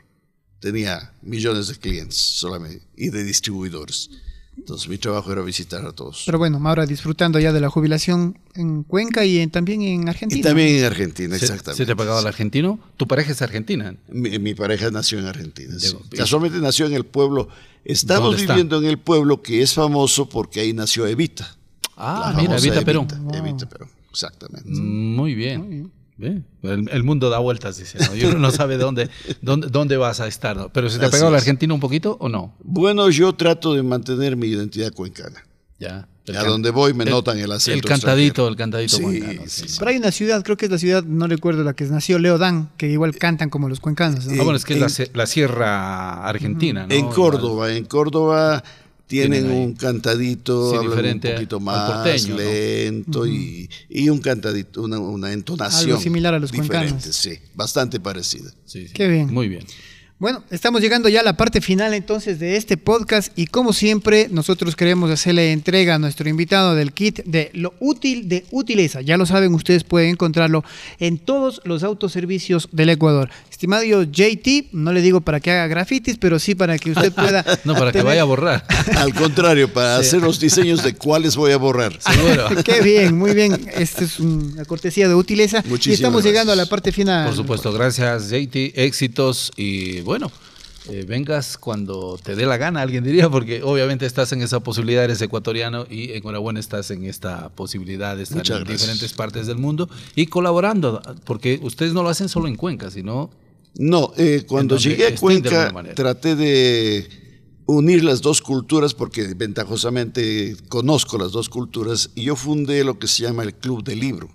Tenía 0.61 1.13
millones 1.23 1.69
de 1.69 1.75
clientes 1.77 2.17
solamente 2.17 2.83
y 2.97 3.11
de 3.11 3.25
distribuidores. 3.25 4.09
Entonces 4.57 4.89
mi 4.89 4.97
trabajo 4.99 5.31
era 5.33 5.43
visitar 5.43 5.85
a 5.85 5.93
todos. 5.93 6.23
Pero 6.27 6.39
bueno, 6.39 6.61
ahora 6.67 6.87
disfrutando 6.87 7.39
ya 7.39 7.53
de 7.53 7.61
la 7.61 7.69
jubilación 7.69 8.39
en 8.55 8.83
Cuenca 8.83 9.25
y 9.25 9.39
en- 9.39 9.51
también 9.51 9.83
en 9.83 10.09
Argentina. 10.09 10.41
y 10.41 10.43
también 10.43 10.77
en 10.79 10.85
Argentina, 10.85 11.37
¿Se, 11.39 11.45
exactamente. 11.45 11.83
¿Se 11.83 11.87
te 11.87 11.93
ha 11.93 11.97
pagado 11.97 12.21
el 12.21 12.27
argentino? 12.27 12.79
¿Tu 12.97 13.07
pareja 13.07 13.33
es 13.33 13.43
argentina? 13.43 13.95
Mi, 14.09 14.39
mi 14.39 14.55
pareja 14.55 14.91
nació 14.91 15.19
en 15.19 15.27
Argentina. 15.27 15.75
sí. 15.79 15.95
Casualmente 16.17 16.59
nació 16.61 16.87
en 16.87 16.95
el 16.95 17.05
pueblo. 17.05 17.49
Estamos 17.85 18.37
viviendo 18.37 18.79
en 18.79 18.85
el 18.87 18.99
pueblo 18.99 19.43
que 19.43 19.61
es 19.61 19.75
famoso 19.75 20.29
porque 20.29 20.61
ahí 20.61 20.73
nació 20.73 21.07
Evita. 21.07 21.57
Ah, 21.97 22.31
La 22.35 22.37
mira, 22.41 22.49
famosa 22.59 22.67
Evita 22.67 22.85
Perón. 22.85 23.09
Evita 23.35 23.69
Perón, 23.69 23.89
exactamente. 24.11 24.71
Muy 24.71 25.35
bien. 25.35 25.93
Ve, 26.17 26.43
El, 26.63 26.89
el 26.91 27.03
mundo 27.03 27.29
da 27.31 27.39
vueltas, 27.41 27.77
dice. 27.79 27.99
¿no? 27.99 28.15
Y 28.15 28.25
uno 28.25 28.39
no 28.39 28.51
sabe 28.53 28.77
dónde, 28.77 29.11
dónde, 29.43 29.67
dónde 29.69 29.97
vas 29.97 30.21
a 30.21 30.29
estar. 30.29 30.57
¿no? 30.57 30.69
¿Pero 30.73 30.89
se 30.89 30.99
te 30.99 31.07
ha 31.07 31.11
pegado 31.11 31.31
el 31.31 31.35
es. 31.37 31.43
argentino 31.43 31.75
un 31.75 31.81
poquito 31.81 32.17
o 32.21 32.29
no? 32.29 32.55
Bueno, 32.63 33.11
yo 33.11 33.33
trato 33.35 33.75
de 33.75 33.83
mantener 33.83 34.37
mi 34.37 34.47
identidad 34.47 34.93
cuencana. 34.93 35.45
Ya. 35.79 36.07
El 36.27 36.37
A 36.39 36.45
donde 36.45 36.71
voy 36.71 36.95
me 36.95 37.05
notan 37.05 37.39
el 37.39 37.53
acento 37.53 37.77
El 37.77 37.85
cantadito, 37.85 38.49
extranjero. 38.49 38.49
el 38.49 38.57
cantadito 38.57 38.97
Sí, 38.97 39.03
cuencano, 39.03 39.43
sí, 39.47 39.69
sí. 39.69 39.77
Pero 39.79 39.91
hay 39.91 39.97
una 39.99 40.11
ciudad, 40.11 40.43
creo 40.43 40.57
que 40.57 40.65
es 40.67 40.71
la 40.71 40.79
ciudad, 40.79 41.05
no 41.05 41.27
recuerdo 41.27 41.65
la 41.65 41.75
que 41.75 41.85
nació, 41.85 42.19
Leodán, 42.19 42.71
que 42.79 42.89
igual 42.91 43.15
cantan 43.17 43.51
como 43.51 43.69
los 43.69 43.81
cuencanos. 43.81 44.25
¿no? 44.27 44.33
Ah, 44.41 44.45
bueno, 44.45 44.57
es 44.57 44.65
que 44.65 44.73
es 44.83 44.99
la, 45.01 45.07
la 45.13 45.27
sierra 45.27 46.27
argentina, 46.27 46.87
¿no? 46.87 46.95
En 46.95 47.09
Córdoba, 47.09 47.73
en 47.75 47.85
Córdoba 47.85 48.65
tienen 49.07 49.51
un 49.51 49.75
cantito, 49.75 50.71
Sí, 50.71 50.87
un 50.87 51.21
poquito 51.21 51.61
más 51.61 51.91
porteño, 51.93 52.35
¿no? 52.37 52.41
lento 52.41 53.27
y, 53.27 53.69
y 53.89 54.09
un 54.09 54.19
cantadito, 54.19 54.83
una, 54.83 54.99
una 54.99 55.33
entonación 55.33 55.91
Algo 55.91 56.01
similar 56.03 56.35
a 56.35 56.39
los 56.39 56.51
diferente, 56.51 56.79
cuencanos. 56.79 57.05
sí, 57.17 57.39
bastante 57.55 58.01
parecida. 58.01 58.51
Sí, 58.65 58.89
sí. 58.89 58.93
Qué 58.95 59.09
bien. 59.09 59.33
Muy 59.33 59.49
bien. 59.49 59.65
Bueno, 60.21 60.45
estamos 60.51 60.81
llegando 60.81 61.09
ya 61.09 61.21
a 61.21 61.23
la 61.25 61.37
parte 61.37 61.61
final 61.61 61.93
entonces 61.93 62.39
de 62.39 62.57
este 62.57 62.77
podcast 62.77 63.37
y 63.37 63.49
como 63.49 63.73
siempre 63.73 64.29
nosotros 64.31 64.77
queremos 64.77 65.11
hacerle 65.11 65.51
entrega 65.51 65.97
a 65.97 65.99
nuestro 65.99 66.29
invitado 66.29 66.77
del 66.77 66.93
kit 66.93 67.25
de 67.25 67.51
lo 67.53 67.75
útil 67.81 68.29
de 68.29 68.45
Utileza. 68.53 69.01
Ya 69.01 69.17
lo 69.17 69.27
saben, 69.27 69.53
ustedes 69.55 69.83
pueden 69.83 70.11
encontrarlo 70.11 70.63
en 71.01 71.19
todos 71.19 71.61
los 71.65 71.83
autoservicios 71.83 72.69
del 72.71 72.91
Ecuador. 72.91 73.29
Estimado 73.51 73.83
JT, 73.83 74.69
no 74.71 74.93
le 74.93 75.03
digo 75.03 75.21
para 75.21 75.41
que 75.41 75.51
haga 75.51 75.67
grafitis, 75.67 76.17
pero 76.17 76.39
sí 76.39 76.55
para 76.55 76.79
que 76.79 76.93
usted 76.93 77.13
pueda... 77.13 77.45
No, 77.65 77.75
para 77.75 77.93
que 77.93 78.03
vaya 78.03 78.23
a 78.23 78.25
borrar. 78.25 78.65
Al 78.97 79.15
contrario, 79.15 79.73
para 79.73 79.97
hacer 79.97 80.21
los 80.21 80.39
diseños 80.39 80.83
de 80.85 80.95
cuáles 80.95 81.35
voy 81.35 81.53
a 81.53 81.57
borrar. 81.57 81.99
Seguro. 82.01 82.63
Qué 82.65 82.83
bien, 82.83 83.17
muy 83.17 83.33
bien. 83.33 83.69
Esta 83.75 84.05
es 84.05 84.21
una 84.21 84.65
cortesía 84.65 85.09
de 85.09 85.15
Utileza. 85.15 85.63
y 85.65 85.69
Muchísimas 85.69 85.99
estamos 85.99 86.25
llegando 86.25 86.53
a 86.53 86.57
la 86.57 86.67
parte 86.67 86.93
final. 86.93 87.27
Por 87.27 87.37
supuesto, 87.37 87.73
gracias 87.73 88.29
JT, 88.29 88.75
éxitos 88.75 89.51
y 89.57 90.04
bueno, 90.05 90.31
eh, 90.89 91.05
vengas 91.09 91.57
cuando 91.57 92.19
te 92.23 92.35
dé 92.37 92.45
la 92.45 92.59
gana, 92.59 92.83
alguien 92.83 93.03
diría, 93.05 93.31
porque 93.31 93.63
obviamente 93.63 94.05
estás 94.05 94.33
en 94.33 94.43
esa 94.43 94.61
posibilidad, 94.61 95.05
eres 95.05 95.21
ecuatoriano 95.23 95.87
y 95.89 96.13
enhorabuena 96.13 96.61
estás 96.61 96.91
en 96.91 97.05
esta 97.05 97.49
posibilidad 97.49 98.17
de 98.17 98.25
estar 98.25 98.39
Muchas 98.39 98.59
en 98.59 98.65
gracias. 98.65 98.81
diferentes 98.81 99.13
partes 99.15 99.47
del 99.47 99.57
mundo 99.57 99.89
y 100.15 100.27
colaborando, 100.27 101.01
porque 101.25 101.59
ustedes 101.63 101.95
no 101.95 102.03
lo 102.03 102.11
hacen 102.11 102.29
solo 102.29 102.49
en 102.49 102.57
Cuenca, 102.57 102.91
sino 102.91 103.31
No, 103.79 104.13
eh, 104.19 104.45
cuando 104.47 104.77
llegué 104.77 105.07
a 105.07 105.11
de 105.11 105.17
Cuenca 105.17 105.73
traté 105.95 106.37
de 106.37 107.09
unir 107.67 108.05
las 108.05 108.21
dos 108.21 108.43
culturas 108.43 108.93
porque 108.93 109.33
ventajosamente 109.35 110.55
conozco 110.69 111.17
las 111.17 111.33
dos 111.33 111.49
culturas 111.49 112.11
y 112.15 112.25
yo 112.25 112.37
fundé 112.37 112.85
lo 112.85 112.99
que 112.99 113.07
se 113.07 113.23
llama 113.23 113.43
el 113.43 113.55
Club 113.55 113.83
de 113.83 113.97
Libro, 113.97 114.29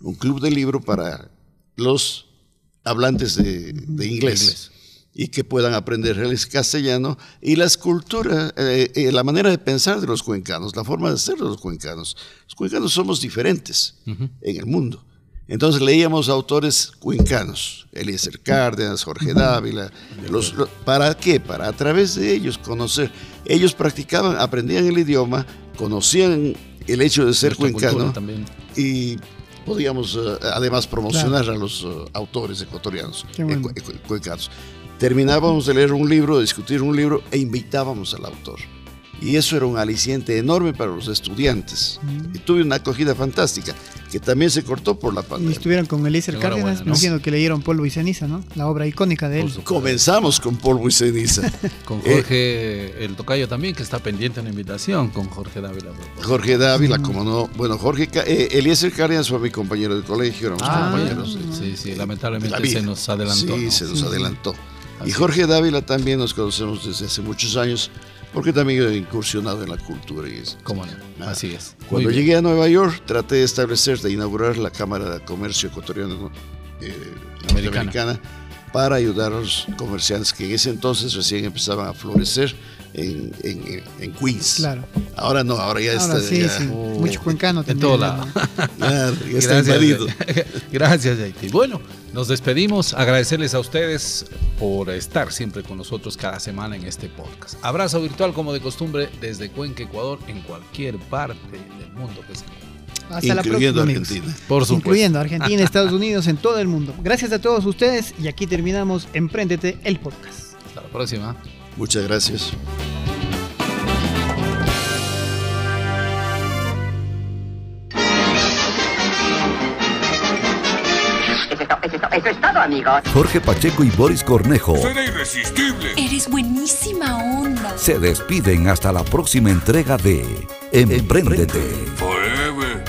un 0.00 0.16
club 0.16 0.40
de 0.40 0.50
libro 0.50 0.80
para 0.80 1.30
los 1.76 2.26
hablantes 2.82 3.36
de, 3.36 3.72
de 3.72 4.06
inglés, 4.08 4.42
inglés. 4.42 4.71
Y 5.14 5.28
que 5.28 5.44
puedan 5.44 5.74
aprender 5.74 6.18
el 6.18 6.48
castellano 6.48 7.18
y 7.40 7.56
las 7.56 7.76
culturas, 7.76 8.54
eh, 8.56 8.90
eh, 8.94 9.12
la 9.12 9.22
manera 9.24 9.50
de 9.50 9.58
pensar 9.58 10.00
de 10.00 10.06
los 10.06 10.22
cuencanos, 10.22 10.74
la 10.74 10.84
forma 10.84 11.10
de 11.10 11.18
ser 11.18 11.34
de 11.36 11.44
los 11.44 11.58
cuencanos. 11.58 12.16
Los 12.46 12.54
cuencanos 12.54 12.92
somos 12.92 13.20
diferentes 13.20 13.94
en 14.06 14.30
el 14.56 14.66
mundo. 14.66 15.04
Entonces 15.48 15.82
leíamos 15.82 16.28
autores 16.30 16.92
cuencanos, 16.98 17.86
Eliezer 17.92 18.40
Cárdenas, 18.40 19.04
Jorge 19.04 19.34
Dávila. 19.34 19.90
Los, 20.30 20.54
lo- 20.54 20.66
¿Para 20.66 21.14
qué? 21.14 21.40
Para 21.40 21.68
a 21.68 21.72
través 21.72 22.14
de 22.14 22.32
ellos 22.32 22.56
conocer. 22.56 23.10
Ellos 23.44 23.74
practicaban, 23.74 24.36
aprendían 24.38 24.86
el 24.86 24.96
idioma, 24.96 25.44
conocían 25.76 26.54
el 26.86 27.02
hecho 27.02 27.26
de 27.26 27.34
ser 27.34 27.54
cuencano 27.56 28.12
y 28.76 29.18
podíamos 29.66 30.16
eh, 30.16 30.38
además 30.54 30.86
promocionar 30.86 31.42
a 31.50 31.54
los 31.54 31.82
eh, 31.84 31.88
autores 32.14 32.62
ecuatorianos, 32.62 33.26
bueno. 33.44 33.68
ecu- 33.68 34.00
cuencanos. 34.08 34.50
Terminábamos 34.98 35.66
de 35.66 35.74
leer 35.74 35.92
un 35.92 36.08
libro, 36.08 36.36
de 36.36 36.42
discutir 36.42 36.80
un 36.82 36.94
libro 36.96 37.22
e 37.30 37.38
invitábamos 37.38 38.14
al 38.14 38.24
autor. 38.26 38.60
Y 39.20 39.36
eso 39.36 39.56
era 39.56 39.66
un 39.66 39.78
aliciente 39.78 40.36
enorme 40.36 40.72
para 40.72 40.90
los 40.90 41.06
estudiantes. 41.06 42.00
Mm. 42.02 42.34
Y 42.36 42.38
tuve 42.40 42.62
una 42.62 42.76
acogida 42.76 43.14
fantástica, 43.14 43.72
que 44.10 44.18
también 44.18 44.50
se 44.50 44.64
cortó 44.64 44.98
por 44.98 45.14
la 45.14 45.20
Y 45.20 45.24
pandemia. 45.24 45.52
estuvieron 45.56 45.86
con 45.86 46.04
Eliezer 46.04 46.40
Cárdenas, 46.40 46.80
¿no? 46.80 46.86
me 46.86 46.90
imagino 46.90 47.22
que 47.22 47.30
leyeron 47.30 47.62
Polvo 47.62 47.86
y 47.86 47.90
Ceniza, 47.90 48.26
¿no? 48.26 48.42
La 48.56 48.66
obra 48.66 48.84
icónica 48.84 49.28
de 49.28 49.42
él. 49.42 49.52
Comenzamos 49.62 50.40
con 50.40 50.56
polvo 50.56 50.88
y 50.88 50.92
ceniza. 50.92 51.42
Con 51.84 52.00
Eh, 52.04 52.14
Jorge, 52.16 53.04
el 53.04 53.14
tocayo 53.14 53.46
también, 53.46 53.76
que 53.76 53.84
está 53.84 54.00
pendiente 54.00 54.36
de 54.36 54.40
una 54.40 54.50
invitación 54.50 55.10
con 55.10 55.28
Jorge 55.28 55.60
Dávila. 55.60 55.90
Jorge 56.22 56.58
Dávila, 56.58 56.98
como 56.98 57.22
no. 57.22 57.48
Bueno, 57.56 57.78
Jorge, 57.78 58.08
eh, 58.26 58.48
Eliezer 58.50 58.90
Cárdenas 58.92 59.28
fue 59.28 59.38
mi 59.38 59.50
compañero 59.50 59.94
de 59.96 60.02
colegio, 60.02 60.48
éramos 60.48 60.64
Ah, 60.66 60.90
compañeros. 60.90 61.38
sí, 61.56 61.76
sí, 61.76 61.94
lamentablemente 61.94 62.58
la 62.58 62.66
se 62.66 62.82
nos 62.82 63.08
adelantó. 63.08 63.56
Sí, 63.56 63.64
¿no? 63.66 63.70
se 63.70 63.84
nos 63.84 64.02
adelantó. 64.02 64.54
Y 65.06 65.12
Jorge 65.12 65.46
Dávila 65.46 65.82
también 65.82 66.18
nos 66.18 66.34
conocemos 66.34 66.84
desde 66.86 67.06
hace 67.06 67.20
muchos 67.22 67.56
años, 67.56 67.90
porque 68.32 68.52
también 68.52 68.82
he 68.82 68.96
incursionado 68.96 69.62
en 69.62 69.70
la 69.70 69.76
cultura 69.76 70.28
y 70.28 70.38
eso. 70.38 70.56
¿Cómo 70.62 70.84
no? 70.86 70.92
Nada. 71.18 71.32
Así 71.32 71.52
es. 71.54 71.76
Muy 71.80 71.88
Cuando 71.88 72.08
bien. 72.10 72.20
llegué 72.20 72.36
a 72.36 72.42
Nueva 72.42 72.68
York, 72.68 73.02
traté 73.06 73.36
de 73.36 73.44
establecer, 73.44 74.00
de 74.00 74.12
inaugurar 74.12 74.56
la 74.56 74.70
Cámara 74.70 75.10
de 75.10 75.24
Comercio 75.24 75.68
Ecuatoriano 75.68 76.30
eh, 76.80 76.94
Americana. 77.50 77.84
Norteamericana 77.84 78.20
para 78.72 78.96
ayudar 78.96 79.32
a 79.32 79.40
los 79.40 79.66
comerciantes 79.76 80.32
que 80.32 80.46
en 80.46 80.52
ese 80.52 80.70
entonces 80.70 81.12
recién 81.14 81.44
empezaban 81.44 81.88
a 81.88 81.92
florecer 81.94 82.54
en, 82.94 83.32
en- 83.42 83.82
en 84.00 84.12
Queens. 84.12 84.54
Claro. 84.56 84.84
Ahora 85.16 85.42
no, 85.44 85.54
ahora 85.56 85.80
ya 85.80 85.92
Ahora 85.92 86.18
está. 86.18 86.20
sí, 86.20 86.40
ya, 86.42 86.48
sí. 86.48 86.68
Oh. 86.72 86.98
Mucho 87.00 87.20
cuencano 87.22 87.60
En 87.60 87.66
también. 87.66 87.80
todo 87.88 87.96
¿no? 87.98 88.00
lado. 88.06 88.26
claro, 88.78 89.16
ya 89.30 89.38
está 89.38 89.58
invadido. 89.60 90.06
Gracias, 90.72 91.18
Yaiti. 91.18 91.48
Bueno, 91.48 91.80
nos 92.12 92.28
despedimos. 92.28 92.92
Agradecerles 92.94 93.54
a 93.54 93.60
ustedes 93.60 94.26
por 94.58 94.90
estar 94.90 95.32
siempre 95.32 95.62
con 95.62 95.78
nosotros 95.78 96.16
cada 96.16 96.38
semana 96.40 96.76
en 96.76 96.84
este 96.84 97.08
podcast. 97.08 97.54
Abrazo 97.62 98.00
virtual 98.02 98.32
como 98.34 98.52
de 98.52 98.60
costumbre 98.60 99.08
desde 99.20 99.50
Cuenca, 99.50 99.82
Ecuador, 99.84 100.18
en 100.28 100.42
cualquier 100.42 100.98
parte 100.98 101.38
del 101.50 101.92
mundo 101.94 102.20
que 102.28 102.34
se 102.36 102.44
Hasta 103.10 103.34
la 103.34 103.42
incluyendo 103.42 103.82
próxima. 103.82 103.82
amigos. 103.82 104.08
Argentina. 104.10 104.36
Por 104.48 104.62
supuesto. 104.64 104.74
Incluyendo 104.88 105.18
Argentina, 105.20 105.62
Estados 105.62 105.92
Unidos, 105.92 106.26
en 106.28 106.36
todo 106.36 106.58
el 106.58 106.68
mundo. 106.68 106.94
Gracias 107.02 107.32
a 107.32 107.38
todos 107.40 107.64
ustedes 107.66 108.14
y 108.22 108.28
aquí 108.28 108.46
terminamos 108.46 109.08
Emprendete, 109.12 109.78
el 109.84 109.98
podcast. 109.98 110.54
Hasta 110.66 110.80
la 110.82 110.88
próxima. 110.88 111.36
Muchas 111.76 112.04
gracias. 112.04 112.52
Eso 121.50 121.62
es, 121.62 121.68
to- 121.68 121.76
eso 121.82 121.96
es 121.96 122.00
to- 122.02 122.08
eso 122.16 122.28
es 122.28 122.40
todo, 122.40 122.60
amigos. 122.60 123.02
Jorge 123.12 123.40
Pacheco 123.40 123.84
y 123.84 123.90
Boris 123.90 124.22
Cornejo 124.22 124.76
Será 124.76 125.04
irresistible. 125.04 125.92
Eres 125.96 126.28
buenísima 126.28 127.18
onda. 127.40 127.76
se 127.76 127.98
despiden 127.98 128.68
hasta 128.68 128.92
la 128.92 129.02
próxima 129.04 129.50
entrega 129.50 129.96
de 129.96 130.24
Emprendete. 130.72 131.60
Forever, 131.96 132.54
forever. 132.54 132.84